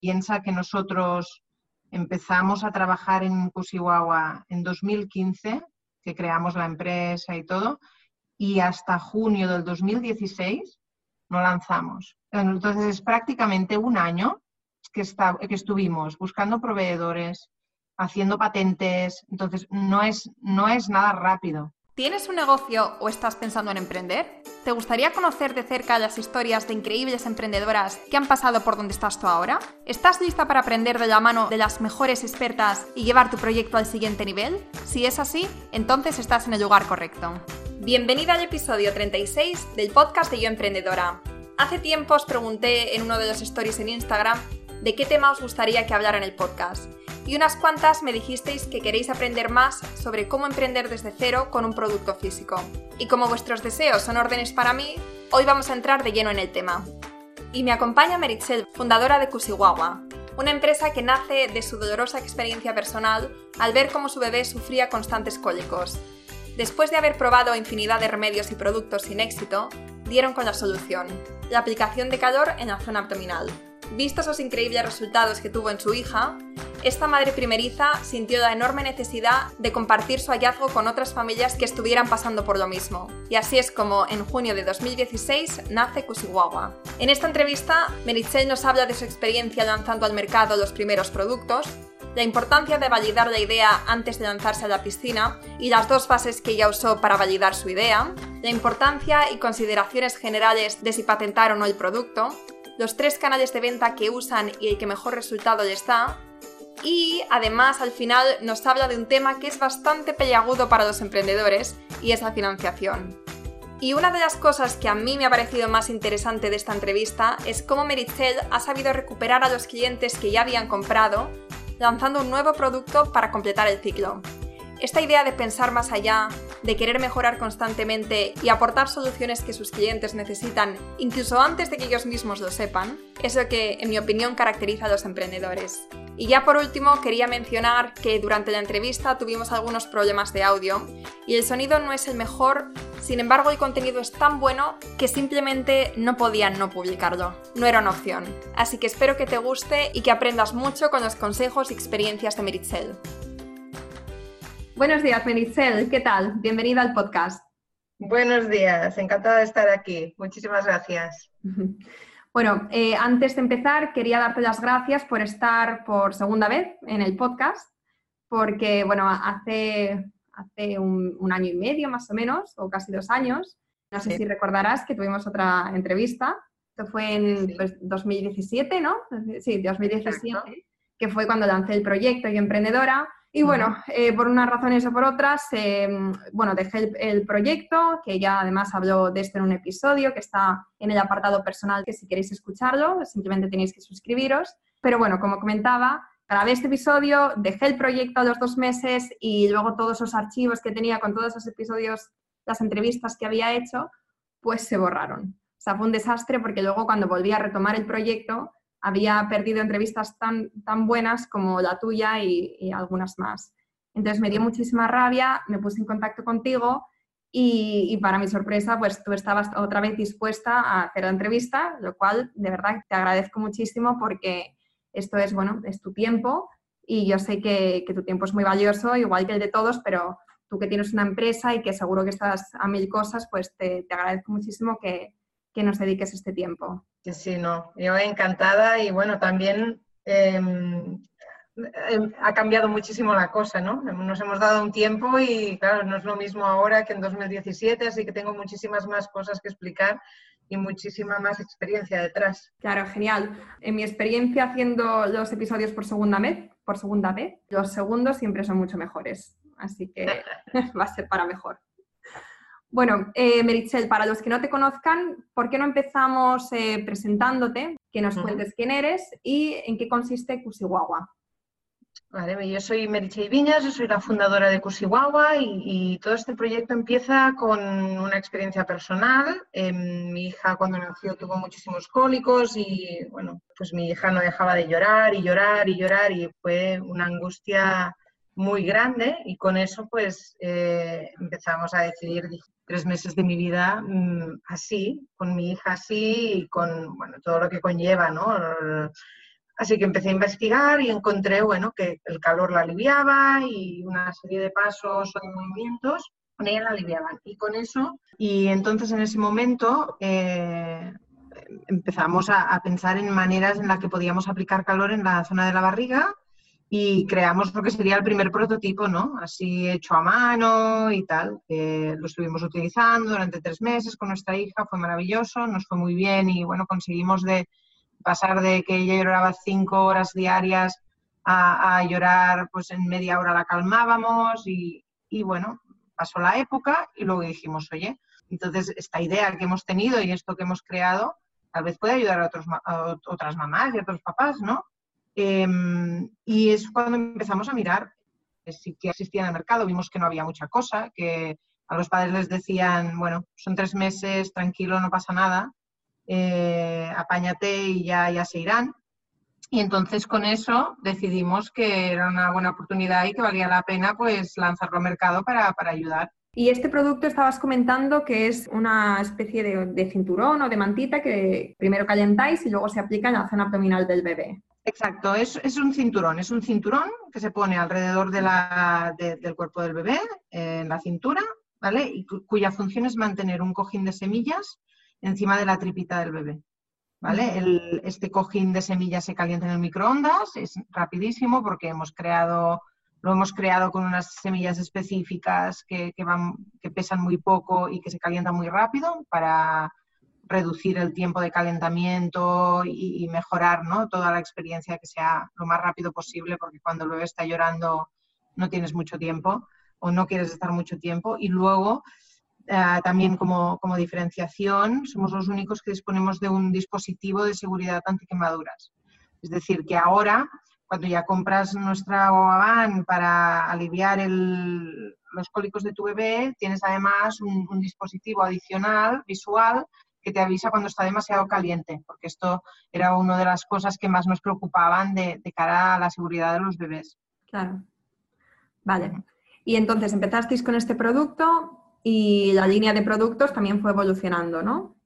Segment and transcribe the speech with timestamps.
[0.00, 1.42] Piensa que nosotros
[1.90, 5.62] empezamos a trabajar en Cusihuahua en 2015,
[6.02, 7.80] que creamos la empresa y todo,
[8.38, 10.78] y hasta junio del 2016
[11.28, 12.16] no lanzamos.
[12.30, 14.40] Entonces es prácticamente un año
[14.92, 15.02] que,
[15.48, 17.48] que estuvimos buscando proveedores,
[17.98, 21.74] haciendo patentes, entonces no es, no es nada rápido.
[21.94, 24.42] ¿Tienes un negocio o estás pensando en emprender?
[24.64, 28.94] ¿Te gustaría conocer de cerca las historias de increíbles emprendedoras que han pasado por donde
[28.94, 29.58] estás tú ahora?
[29.86, 33.76] ¿Estás lista para aprender de la mano de las mejores expertas y llevar tu proyecto
[33.76, 34.64] al siguiente nivel?
[34.86, 37.34] Si es así, entonces estás en el lugar correcto.
[37.80, 41.20] Bienvenida al episodio 36 del podcast de Yo Emprendedora.
[41.58, 44.38] Hace tiempo os pregunté en uno de los stories en Instagram
[44.80, 46.90] de qué tema os gustaría que hablara en el podcast
[47.26, 51.64] y unas cuantas me dijisteis que queréis aprender más sobre cómo emprender desde cero con
[51.64, 52.60] un producto físico.
[52.98, 54.96] Y como vuestros deseos son órdenes para mí,
[55.30, 56.84] hoy vamos a entrar de lleno en el tema.
[57.52, 60.02] Y me acompaña Meritxell, fundadora de Kusiwawa,
[60.36, 64.88] una empresa que nace de su dolorosa experiencia personal al ver cómo su bebé sufría
[64.88, 65.98] constantes cólicos.
[66.56, 69.68] Después de haber probado infinidad de remedios y productos sin éxito,
[70.04, 71.06] dieron con la solución,
[71.48, 73.50] la aplicación de calor en la zona abdominal.
[73.92, 76.38] Vistos los increíbles resultados que tuvo en su hija,
[76.82, 81.66] esta madre primeriza sintió la enorme necesidad de compartir su hallazgo con otras familias que
[81.66, 83.08] estuvieran pasando por lo mismo.
[83.28, 86.74] Y así es como en junio de 2016 nace Kusiwawa.
[86.98, 91.66] En esta entrevista, Meritxell nos habla de su experiencia lanzando al mercado los primeros productos,
[92.16, 96.06] la importancia de validar la idea antes de lanzarse a la piscina y las dos
[96.06, 101.02] fases que ella usó para validar su idea, la importancia y consideraciones generales de si
[101.02, 102.34] patentar o no el producto,
[102.78, 106.18] los tres canales de venta que usan y el que mejor resultado les da,
[106.82, 111.00] y además al final nos habla de un tema que es bastante peliagudo para los
[111.00, 113.18] emprendedores y es la financiación.
[113.80, 116.74] Y una de las cosas que a mí me ha parecido más interesante de esta
[116.74, 121.30] entrevista es cómo Meritxell ha sabido recuperar a los clientes que ya habían comprado
[121.78, 124.20] lanzando un nuevo producto para completar el ciclo.
[124.80, 126.28] Esta idea de pensar más allá,
[126.62, 131.84] de querer mejorar constantemente y aportar soluciones que sus clientes necesitan, incluso antes de que
[131.84, 135.82] ellos mismos lo sepan, es lo que, en mi opinión, caracteriza a los emprendedores.
[136.16, 140.86] Y ya por último, quería mencionar que durante la entrevista tuvimos algunos problemas de audio
[141.26, 142.68] y el sonido no es el mejor,
[143.02, 147.34] sin embargo el contenido es tan bueno que simplemente no podían no publicarlo.
[147.54, 148.24] No era una opción.
[148.56, 152.36] Así que espero que te guste y que aprendas mucho con los consejos y experiencias
[152.36, 152.96] de Meritxell.
[154.80, 155.90] Buenos días, Meritxell.
[155.90, 156.36] ¿Qué tal?
[156.36, 157.44] Bienvenida al podcast.
[157.98, 160.14] Buenos días, encantada de estar aquí.
[160.16, 161.30] Muchísimas gracias.
[162.32, 167.02] Bueno, eh, antes de empezar, quería darte las gracias por estar por segunda vez en
[167.02, 167.74] el podcast,
[168.28, 173.58] porque, bueno, hace, hace un, año y medio más o menos, o casi dos años,
[173.90, 176.38] no sé si recordarás que tuvimos otra entrevista,
[176.70, 177.48] esto fue en
[177.82, 178.96] 2017, pues, ¿no?
[179.40, 180.66] Sí, 2017,
[180.98, 184.92] que fue cuando lancé el proyecto y emprendedora y bueno, eh, por unas razones o
[184.92, 185.88] por otras, eh,
[186.32, 190.66] bueno, dejé el, proyecto, que ya además habló de esto en un episodio que está
[190.80, 194.52] en el apartado personal, que si queréis escucharlo, simplemente tenéis que suscribiros.
[194.80, 199.48] Pero bueno, como comentaba, grabé este episodio, dejé el proyecto a los dos meses y
[199.48, 202.10] luego todos los archivos que tenía con todos esos episodios,
[202.46, 203.92] las entrevistas que había hecho,
[204.40, 205.38] pues se borraron.
[205.38, 209.60] O sea, fue un desastre porque luego cuando volví a retomar el proyecto, había perdido
[209.60, 213.54] entrevistas tan, tan buenas como la tuya y, algunas más.
[213.94, 216.86] Entonces me dio muchísima rabia, me puse en contacto contigo
[217.32, 221.96] y, para mi sorpresa, pues tú estabas otra vez dispuesta a hacer la entrevista, lo
[221.96, 224.56] cual de verdad te agradezco muchísimo porque
[224.92, 226.48] esto es, bueno, es tu tiempo
[226.86, 230.18] y yo sé que, tu tiempo es muy valioso, igual que el de todos, pero
[230.48, 233.84] tú que tienes una empresa y que seguro que estás a mil cosas, pues te,
[233.84, 235.14] te agradezco muchísimo que,
[235.52, 236.84] que nos dediques este tiempo.
[237.02, 241.02] Sí, sí, no, yo encantada y bueno, también em,
[241.56, 243.80] em, ha cambiado muchísimo la cosa, ¿no?
[243.82, 247.88] Nos hemos dado un tiempo y claro, no es lo mismo ahora que en 2017,
[247.88, 249.98] así que tengo muchísimas más cosas que explicar
[250.50, 252.52] y muchísima más experiencia detrás.
[252.58, 253.34] Claro, genial.
[253.60, 258.44] En mi experiencia haciendo los episodios por segunda vez, por segunda vez, los segundos siempre
[258.44, 260.06] son mucho mejores, así que
[260.78, 261.60] va a ser para mejor.
[262.72, 267.76] Bueno, eh, Merichel, para los que no te conozcan, ¿por qué no empezamos eh, presentándote?
[267.92, 271.10] Que nos cuentes quién eres y en qué consiste Cusihuahua.
[272.10, 276.72] Vale, yo soy Merichel Viñas, yo soy la fundadora de Cusihuahua y, todo este proyecto
[276.74, 279.42] empieza con una experiencia personal.
[279.52, 284.54] Em, mi hija cuando nació tuvo muchísimos cólicos y bueno, pues mi hija no dejaba
[284.54, 287.96] de llorar y llorar y llorar y fue una angustia
[288.34, 292.28] muy grande y con eso pues eh, empezamos a decidir
[292.70, 297.40] tres meses de mi vida mm, así, con mi hija así y con bueno, todo
[297.40, 298.32] lo que conlleva, ¿no?
[299.56, 304.12] Así que empecé a investigar y encontré, bueno, que el calor la aliviaba y una
[304.12, 307.18] serie de pasos o de movimientos con ella la aliviaban.
[307.24, 310.92] Y con eso, y entonces en ese momento eh,
[311.66, 315.48] empezamos a, a, pensar en maneras en las que podíamos aplicar calor en la zona
[315.48, 316.14] de la barriga
[316.72, 319.14] y creamos lo que sería el primer prototipo, ¿no?
[319.20, 321.42] Así hecho a mano y tal.
[321.48, 326.30] lo estuvimos utilizando durante tres meses con nuestra hija, fue maravilloso, nos fue muy bien
[326.30, 327.48] y bueno, conseguimos de
[328.04, 330.78] pasar de que ella lloraba cinco horas diarias
[331.24, 335.60] a, llorar, pues en media hora la calmábamos y, y bueno,
[335.96, 337.98] pasó la época y luego dijimos, oye,
[338.30, 341.16] entonces esta idea que hemos tenido y esto que hemos creado
[341.52, 344.64] tal vez puede ayudar a, otros, a otras mamás y a otros papás, ¿no?
[345.14, 347.92] Em, y es cuando empezamos a mirar
[348.52, 349.66] si que existía en el mercado.
[349.66, 353.74] Vimos que no había mucha cosa, que a los padres les decían, bueno, son tres
[353.74, 355.52] meses, tranquilo, no pasa nada,
[356.06, 358.74] eh, apáñate y ya, ya se irán.
[359.50, 363.96] Y entonces con eso decidimos que era una buena oportunidad y que valía la pena
[363.96, 366.10] pues lanzarlo al mercado para, para ayudar.
[366.32, 371.02] Y este producto estabas comentando que es una especie de, de, cinturón o de mantita
[371.02, 374.40] que primero calentáis y luego se aplica en la zona abdominal del bebé.
[374.70, 379.34] Exacto, es, es, un cinturón, es un cinturón que se pone alrededor de la, del
[379.34, 379.98] cuerpo del bebé,
[380.30, 381.22] en la cintura,
[381.60, 381.90] ¿vale?
[381.92, 384.60] Y cuya función es mantener un cojín de semillas
[385.00, 386.40] encima de la tripita del bebé.
[387.00, 387.36] ¿Vale?
[387.36, 392.62] El, este cojín de semillas se calienta en el microondas, es rapidísimo porque hemos creado,
[393.00, 397.80] lo hemos creado con unas semillas específicas que, que, van, que pesan muy poco y
[397.80, 399.72] que se calientan muy rápido para
[400.30, 403.88] reducir el tiempo de calentamiento y, mejorar ¿no?
[403.88, 407.90] toda la experiencia que sea lo más rápido posible, porque cuando bebé está llorando
[408.36, 409.48] no tienes mucho tiempo
[409.80, 411.16] o no quieres estar mucho tiempo.
[411.18, 411.82] Y luego,
[412.46, 417.82] eh, también como, como, diferenciación, somos los únicos que disponemos de un dispositivo de seguridad
[417.84, 418.72] antiquemaduras.
[419.22, 420.30] Es decir, que ahora,
[420.66, 427.20] cuando ya compras nuestra OAVAN para aliviar el, los cólicos de tu bebé, tienes además
[427.20, 429.66] un, un dispositivo adicional visual
[430.02, 432.42] que te avisa cuando está demasiado caliente, porque esto
[432.72, 436.40] era una de las cosas que más nos preocupaban de, cara a la seguridad de
[436.40, 436.98] los bebés.
[437.28, 437.62] Claro.
[438.64, 439.02] Vale.
[439.44, 444.76] Y entonces empezasteis con este producto y la línea de productos también fue evolucionando, ¿no?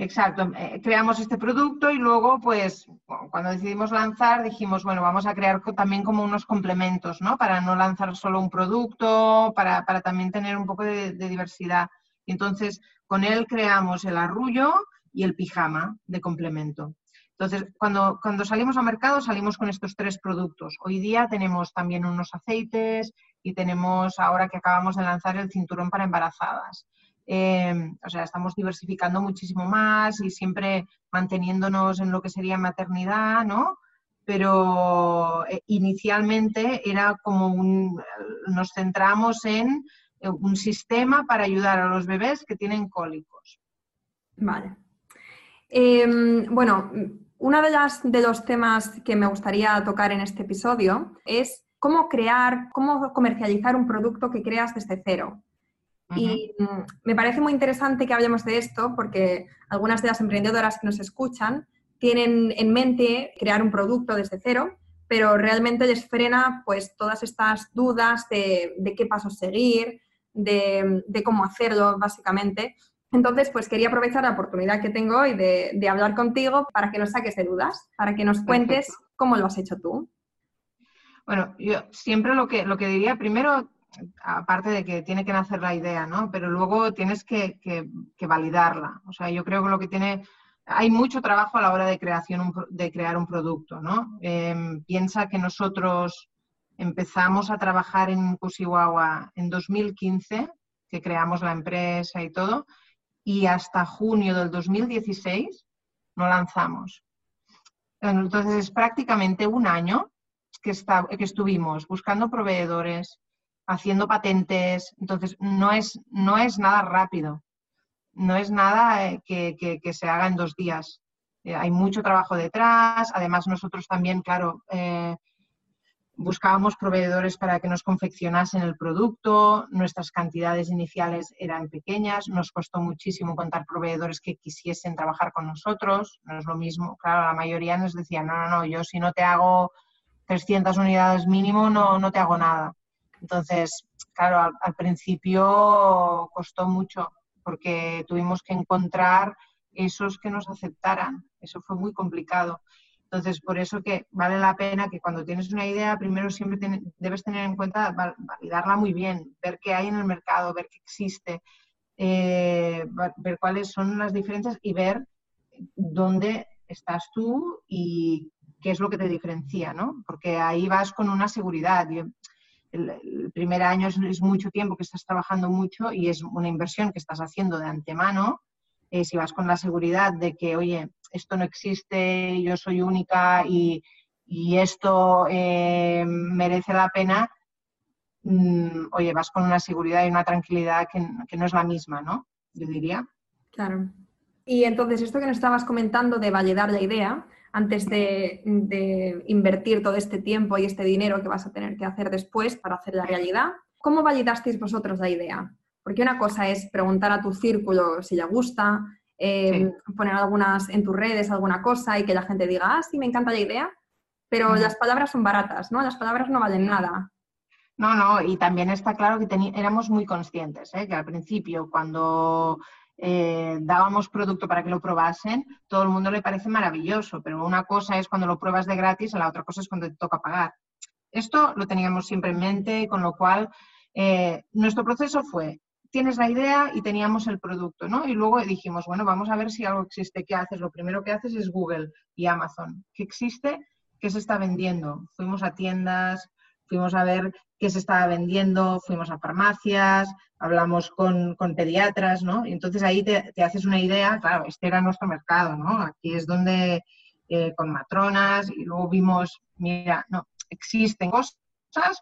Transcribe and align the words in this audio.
Exacto, 0.00 0.52
eh, 0.56 0.80
creamos 0.82 1.18
este 1.18 1.38
producto 1.38 1.90
y 1.90 1.98
luego, 1.98 2.40
pues, 2.40 2.86
cuando 3.30 3.50
decidimos 3.50 3.90
lanzar, 3.90 4.44
dijimos, 4.44 4.84
bueno, 4.84 5.02
vamos 5.02 5.26
a 5.26 5.34
crear 5.34 5.60
también 5.74 6.04
como 6.04 6.22
unos 6.22 6.46
complementos, 6.46 7.20
¿no? 7.20 7.36
Para 7.36 7.60
no 7.60 7.74
lanzar 7.74 8.14
solo 8.14 8.38
un 8.38 8.48
producto, 8.48 9.52
para, 9.56 9.84
también 10.02 10.30
tener 10.30 10.56
un 10.56 10.66
poco 10.66 10.84
de, 10.84 11.12
de 11.12 11.28
diversidad. 11.28 11.88
Entonces, 12.32 12.80
con 13.06 13.24
él 13.24 13.46
creamos 13.46 14.04
el 14.04 14.16
arrullo 14.16 14.74
y 15.12 15.24
el 15.24 15.34
pijama 15.34 15.96
de 16.06 16.20
complemento. 16.20 16.94
Entonces, 17.38 17.68
cuando, 17.78 18.18
cuando 18.20 18.44
salimos 18.44 18.76
al 18.76 18.84
mercado, 18.84 19.20
salimos 19.20 19.56
con 19.56 19.68
estos 19.68 19.94
tres 19.94 20.18
productos. 20.18 20.76
Hoy 20.84 20.98
día 20.98 21.28
tenemos 21.30 21.72
también 21.72 22.04
unos 22.04 22.30
aceites 22.32 23.12
y 23.42 23.54
tenemos, 23.54 24.18
ahora 24.18 24.48
que 24.48 24.56
acabamos 24.56 24.96
de 24.96 25.04
lanzar, 25.04 25.36
el 25.36 25.50
cinturón 25.50 25.88
para 25.88 26.04
embarazadas. 26.04 26.86
Eh, 27.28 27.92
o 28.04 28.10
sea, 28.10 28.24
estamos 28.24 28.54
diversificando 28.56 29.20
muchísimo 29.22 29.66
más 29.66 30.20
y 30.20 30.30
siempre 30.30 30.86
manteniéndonos 31.12 32.00
en 32.00 32.10
lo 32.10 32.20
que 32.20 32.30
sería 32.30 32.58
maternidad, 32.58 33.44
¿no? 33.44 33.78
Pero 34.24 35.46
eh, 35.46 35.62
inicialmente 35.68 36.82
era 36.90 37.16
como 37.22 37.48
un, 37.48 38.02
nos 38.48 38.72
centramos 38.74 39.44
en 39.44 39.84
un 40.22 40.56
sistema 40.56 41.24
para 41.26 41.44
ayudar 41.44 41.78
a 41.78 41.88
los 41.88 42.06
bebés 42.06 42.44
que 42.44 42.56
tienen 42.56 42.88
cólicos. 42.88 43.60
Vale. 44.36 44.76
Em, 45.68 46.46
bueno, 46.54 46.90
uno 47.38 47.62
de, 47.62 47.70
las, 47.70 48.00
de 48.02 48.22
los 48.22 48.44
temas 48.44 49.00
que 49.04 49.16
me 49.16 49.26
gustaría 49.26 49.82
tocar 49.84 50.12
en 50.12 50.20
este 50.20 50.42
episodio 50.42 51.12
es 51.24 51.64
cómo 51.78 52.08
crear, 52.08 52.68
cómo 52.72 53.12
comercializar 53.12 53.76
un 53.76 53.86
producto 53.86 54.30
que 54.30 54.42
creas 54.42 54.74
desde 54.74 55.00
cero. 55.04 55.42
Y 56.16 56.54
mm, 56.58 56.82
me 57.04 57.14
parece 57.14 57.40
muy 57.40 57.52
interesante 57.52 58.06
que 58.06 58.14
hablemos 58.14 58.44
de 58.44 58.56
esto 58.56 58.94
porque 58.96 59.46
algunas 59.68 60.00
de 60.00 60.08
las 60.08 60.20
emprendedoras 60.20 60.78
que 60.78 60.86
nos 60.86 60.98
escuchan 61.00 61.66
tienen 61.98 62.52
en 62.56 62.72
mente 62.72 63.34
crear 63.38 63.62
un 63.62 63.70
producto 63.70 64.14
desde 64.14 64.40
cero, 64.40 64.78
pero 65.06 65.36
realmente 65.36 65.86
les 65.86 66.08
frena 66.08 66.62
pues 66.64 66.96
todas 66.96 67.22
estas 67.22 67.72
dudas 67.74 68.26
de, 68.30 68.74
de 68.78 68.94
qué 68.94 69.06
pasos 69.06 69.36
seguir, 69.36 70.00
de, 70.34 71.22
cómo 71.24 71.44
hacerlo, 71.44 71.98
básicamente. 71.98 72.76
Entonces, 73.10 73.50
pues 73.50 73.68
quería 73.68 73.88
aprovechar 73.88 74.22
la 74.22 74.32
oportunidad 74.32 74.80
que 74.80 74.90
tengo 74.90 75.18
hoy 75.18 75.34
de, 75.34 75.88
hablar 75.88 76.14
contigo 76.14 76.66
para 76.72 76.90
que 76.90 76.98
nos 76.98 77.10
saques 77.10 77.36
de 77.36 77.44
dudas, 77.44 77.88
para 77.96 78.14
que 78.14 78.24
nos 78.24 78.42
cuentes 78.42 78.94
cómo 79.16 79.36
lo 79.36 79.46
has 79.46 79.58
hecho 79.58 79.76
tú. 79.80 80.10
Bueno, 81.26 81.54
yo 81.58 81.84
siempre 81.90 82.34
lo 82.34 82.48
que, 82.48 82.64
lo 82.64 82.78
que 82.78 82.88
diría, 82.88 83.16
primero, 83.16 83.68
aparte 84.22 84.70
de 84.70 84.84
que 84.84 85.02
tiene 85.02 85.24
que 85.24 85.32
nacer 85.32 85.60
la 85.60 85.74
idea, 85.74 86.06
¿no? 86.06 86.30
Pero 86.30 86.50
luego 86.50 86.92
tienes 86.92 87.24
que, 87.24 87.58
validarla. 88.20 89.00
O 89.06 89.12
sea, 89.12 89.30
yo 89.30 89.44
creo 89.44 89.62
que 89.62 89.70
lo 89.70 89.78
que 89.78 89.88
tiene... 89.88 90.24
Hay 90.66 90.90
mucho 90.90 91.22
trabajo 91.22 91.56
a 91.56 91.62
la 91.62 91.72
hora 91.72 91.86
de, 91.86 91.98
creación, 91.98 92.52
de 92.68 92.92
crear 92.92 93.16
un 93.16 93.26
producto, 93.26 93.80
¿no? 93.80 94.18
Em, 94.20 94.84
piensa 94.84 95.26
que 95.26 95.38
nosotros 95.38 96.28
Empezamos 96.78 97.50
a 97.50 97.58
trabajar 97.58 98.08
en 98.08 98.36
Cusihuahua 98.36 99.32
en 99.34 99.50
2015, 99.50 100.48
que 100.88 101.02
creamos 101.02 101.42
la 101.42 101.52
empresa 101.52 102.22
y 102.22 102.30
todo, 102.30 102.66
y 103.24 103.46
hasta 103.46 103.84
junio 103.84 104.34
del 104.34 104.50
2016 104.50 105.66
no 106.16 106.28
lanzamos. 106.28 107.02
Entonces 108.00 108.54
es 108.54 108.70
prácticamente 108.70 109.46
un 109.46 109.66
año 109.66 110.10
que, 110.62 110.72
que 110.72 111.24
estuvimos 111.24 111.86
buscando 111.86 112.30
proveedores, 112.30 113.18
haciendo 113.66 114.06
patentes, 114.08 114.94
entonces 114.98 115.36
no 115.40 115.72
es, 115.72 116.00
no 116.10 116.38
es 116.38 116.58
nada 116.58 116.82
rápido, 116.82 117.42
no 118.14 118.36
es 118.36 118.50
nada 118.50 119.12
eh, 119.12 119.22
que, 119.26 119.92
se 119.92 120.08
haga 120.08 120.26
en 120.26 120.36
dos 120.36 120.54
días. 120.56 121.00
Eh, 121.44 121.54
hay 121.54 121.70
mucho 121.70 122.02
trabajo 122.02 122.36
detrás, 122.36 123.12
además 123.14 123.46
nosotros 123.46 123.86
también, 123.86 124.22
claro, 124.22 124.62
eh, 124.70 125.16
buscábamos 126.18 126.74
proveedores 126.76 127.38
para 127.38 127.60
que 127.60 127.68
nos 127.68 127.84
confeccionasen 127.84 128.62
el 128.62 128.76
producto, 128.76 129.68
nuestras 129.70 130.10
cantidades 130.10 130.68
iniciales 130.68 131.32
eran 131.38 131.68
pequeñas, 131.68 132.26
nos 132.28 132.50
costó 132.50 132.80
muchísimo 132.80 133.36
contar 133.36 133.64
proveedores 133.64 134.20
que 134.20 134.34
quisiesen 134.34 134.96
trabajar 134.96 135.32
con 135.32 135.46
nosotros, 135.46 136.20
no 136.24 136.38
es 136.38 136.44
lo 136.44 136.56
mismo, 136.56 136.96
claro, 136.96 137.22
la 137.22 137.34
mayoría 137.34 137.78
nos 137.78 137.94
decía, 137.94 138.24
no, 138.24 138.36
no, 138.36 138.48
no, 138.48 138.64
yo 138.66 138.82
si 138.82 138.98
no 138.98 139.12
te 139.12 139.22
hago 139.22 139.70
300 140.26 140.76
unidades 140.76 141.24
mínimo, 141.28 141.70
no, 141.70 142.00
no 142.00 142.10
te 142.10 142.18
hago 142.18 142.36
nada. 142.36 142.72
Entonces, 143.20 143.86
claro, 144.12 144.40
al, 144.40 144.52
al 144.60 144.74
principio 144.74 146.28
costó 146.34 146.66
mucho 146.66 147.12
porque 147.44 148.04
tuvimos 148.08 148.42
que 148.42 148.54
encontrar 148.54 149.36
esos 149.72 150.18
que 150.18 150.30
nos 150.30 150.48
aceptaran, 150.48 151.30
eso 151.40 151.62
fue 151.62 151.76
muy 151.76 151.92
complicado. 151.92 152.60
Entonces, 153.10 153.40
por 153.40 153.58
eso 153.58 153.82
que 153.82 154.06
vale 154.10 154.38
la 154.38 154.54
pena 154.54 154.88
que 154.90 155.00
cuando 155.00 155.24
tienes 155.24 155.50
una 155.52 155.66
idea, 155.66 155.98
primero 155.98 156.30
siempre 156.30 156.82
debes 156.98 157.22
tener 157.22 157.44
en 157.44 157.56
cuenta 157.56 157.94
validarla 158.18 158.76
muy 158.76 158.92
bien, 158.92 159.34
ver 159.42 159.58
qué 159.62 159.74
hay 159.74 159.88
en 159.88 159.96
el 159.96 160.04
mercado, 160.04 160.52
ver 160.52 160.68
qué 160.70 160.76
existe, 160.76 161.42
eh, 161.96 162.84
ver 163.16 163.38
cuáles 163.40 163.72
son 163.72 163.98
las 163.98 164.12
diferencias 164.12 164.58
y 164.62 164.74
ver 164.74 165.06
dónde 165.74 166.46
estás 166.68 167.08
tú 167.14 167.60
y 167.66 168.30
qué 168.60 168.70
es 168.70 168.80
lo 168.80 168.90
que 168.90 168.98
te 168.98 169.08
diferencia, 169.08 169.72
¿no? 169.72 170.02
Porque 170.06 170.36
ahí 170.36 170.68
vas 170.68 170.92
con 170.92 171.08
una 171.08 171.28
seguridad. 171.28 171.88
El, 172.70 173.32
primer 173.32 173.62
año 173.62 173.88
es, 173.88 174.20
mucho 174.20 174.50
tiempo 174.50 174.76
que 174.76 174.82
estás 174.82 175.04
trabajando 175.04 175.48
mucho 175.48 175.92
y 175.92 176.08
es 176.08 176.22
una 176.22 176.48
inversión 176.48 176.92
que 176.92 176.98
estás 176.98 177.20
haciendo 177.20 177.58
de 177.58 177.66
antemano. 177.66 178.42
Eh, 178.90 179.04
si 179.04 179.16
vas 179.16 179.32
con 179.32 179.46
la 179.46 179.56
seguridad 179.56 180.12
de 180.12 180.34
que, 180.34 180.56
oye, 180.56 180.88
esto 181.12 181.36
no 181.36 181.44
existe, 181.44 182.42
yo 182.42 182.56
soy 182.56 182.80
única 182.80 183.44
y, 183.46 183.82
esto 184.58 185.26
eh, 185.30 186.04
merece 186.06 186.74
la 186.74 186.88
pena, 186.88 187.30
mm, 188.22 188.88
oye, 188.92 189.12
vas 189.14 189.30
con 189.30 189.44
una 189.44 189.58
seguridad 189.58 190.04
y 190.04 190.10
una 190.10 190.24
tranquilidad 190.24 190.86
que, 190.92 191.06
que 191.26 191.36
no 191.36 191.46
es 191.46 191.52
la 191.54 191.64
misma, 191.64 192.02
¿no? 192.02 192.26
Yo 192.52 192.66
diría. 192.66 193.06
Claro. 193.50 193.88
Y 194.44 194.64
entonces, 194.64 195.00
esto 195.02 195.18
que 195.18 195.26
nos 195.26 195.36
estabas 195.36 195.64
comentando 195.64 196.18
de 196.18 196.30
validar 196.30 196.70
la 196.70 196.80
idea, 196.80 197.26
antes 197.52 197.86
de, 197.86 198.42
invertir 199.26 199.82
todo 199.82 199.94
este 199.94 200.18
tiempo 200.18 200.58
y 200.58 200.64
este 200.64 200.84
dinero 200.84 201.22
que 201.22 201.28
vas 201.28 201.46
a 201.46 201.52
tener 201.52 201.76
que 201.76 201.84
hacer 201.84 202.10
después 202.10 202.56
para 202.56 202.76
hacer 202.76 202.94
la 202.94 203.06
realidad, 203.06 203.50
¿cómo 203.78 204.02
validasteis 204.02 204.58
vosotros 204.58 204.98
la 204.98 205.08
idea? 205.08 205.54
Porque 205.88 206.02
una 206.02 206.18
cosa 206.18 206.46
es 206.46 206.68
preguntar 206.70 207.10
a 207.12 207.22
tu 207.22 207.32
círculo 207.32 208.02
si 208.02 208.14
le 208.14 208.24
gusta, 208.26 208.84
eh, 209.16 209.72
poner 209.96 210.12
algunas 210.16 210.68
en 210.68 210.84
tus 210.84 210.94
redes, 210.94 211.30
alguna 211.30 211.62
cosa 211.62 211.98
y 211.98 212.04
que 212.04 212.12
la 212.12 212.24
gente 212.24 212.46
diga, 212.46 212.76
ah, 212.76 212.82
sí, 212.82 212.98
me 212.98 213.06
encanta 213.06 213.30
la 213.30 213.38
idea, 213.38 213.70
pero 214.28 214.54
las 214.54 214.76
palabras 214.76 215.12
son 215.12 215.22
baratas, 215.22 215.72
¿no? 215.72 215.80
Las 215.80 215.96
palabras 215.96 216.28
no 216.28 216.40
valen 216.40 216.66
nada. 216.66 217.10
No, 217.78 217.94
no, 217.94 218.20
y 218.20 218.36
también 218.36 218.68
está 218.68 218.92
claro 218.92 219.18
que 219.18 219.52
éramos 219.54 219.88
muy 219.88 220.04
conscientes, 220.04 220.74
¿eh? 220.74 220.86
que 220.86 220.94
al 220.94 221.06
principio, 221.06 221.70
cuando 221.70 222.58
eh, 222.98 223.56
dábamos 223.62 224.10
producto 224.10 224.46
para 224.46 224.62
que 224.62 224.68
lo 224.68 224.82
probasen, 224.82 225.46
todo 225.68 225.84
el 225.84 225.88
mundo 225.88 226.10
le 226.10 226.20
parece 226.20 226.50
maravilloso, 226.50 227.22
pero 227.22 227.46
una 227.46 227.64
cosa 227.64 227.98
es 227.98 228.10
cuando 228.10 228.26
lo 228.26 228.38
pruebas 228.38 228.66
de 228.66 228.76
gratis 228.76 229.14
la 229.14 229.28
otra 229.28 229.42
cosa 229.42 229.62
es 229.62 229.68
cuando 229.70 229.88
te 229.88 229.96
toca 229.96 230.20
pagar. 230.20 230.52
Esto 231.10 231.54
lo 231.56 231.66
teníamos 231.66 232.06
siempre 232.06 232.32
en 232.32 232.40
mente, 232.40 232.88
con 232.88 233.02
lo 233.02 233.14
cual 233.14 233.48
eh, 233.94 234.44
nuestro 234.52 234.84
proceso 234.84 235.22
fue, 235.22 235.62
tienes 235.90 236.16
la 236.18 236.30
idea 236.30 236.70
y 236.74 236.82
teníamos 236.82 237.26
el 237.26 237.38
producto, 237.38 237.88
¿no? 237.88 238.06
Y 238.06 238.12
luego 238.12 238.40
dijimos, 238.40 238.84
bueno, 238.86 239.04
vamos 239.04 239.30
a 239.30 239.36
ver 239.36 239.50
si 239.50 239.64
algo 239.64 239.82
existe. 239.82 240.24
¿Qué 240.24 240.34
haces? 240.34 240.60
Lo 240.60 240.70
primero 240.70 241.02
que 241.02 241.12
haces 241.12 241.34
es 241.34 241.50
Google 241.50 241.90
y 242.14 242.26
Amazon. 242.26 242.84
¿Qué 242.94 243.02
existe? 243.02 243.58
¿Qué 243.98 244.10
se 244.10 244.18
está 244.18 244.38
vendiendo? 244.38 245.04
Fuimos 245.14 245.42
a 245.42 245.54
tiendas, 245.54 246.28
fuimos 246.66 246.94
a 246.94 247.04
ver 247.04 247.32
qué 247.58 247.70
se 247.70 247.78
estaba 247.78 248.06
vendiendo, 248.06 248.80
fuimos 248.86 249.10
a 249.10 249.18
farmacias, 249.18 250.08
hablamos 250.38 250.90
con, 250.90 251.36
pediatras, 251.56 252.22
¿no? 252.22 252.46
Y 252.46 252.52
entonces 252.52 252.82
ahí 252.82 253.02
te, 253.02 253.32
haces 253.42 253.64
una 253.64 253.80
idea, 253.80 254.20
claro, 254.20 254.44
este 254.46 254.68
era 254.68 254.80
nuestro 254.80 255.08
mercado, 255.08 255.56
¿no? 255.56 255.80
Aquí 255.82 256.14
es 256.14 256.26
donde 256.26 256.82
eh, 257.28 257.54
con 257.56 257.70
matronas 257.70 258.48
y 258.50 258.64
luego 258.64 258.88
vimos, 258.88 259.40
mira, 259.56 260.06
no, 260.08 260.28
existen 260.50 261.10
cosas, 261.10 261.36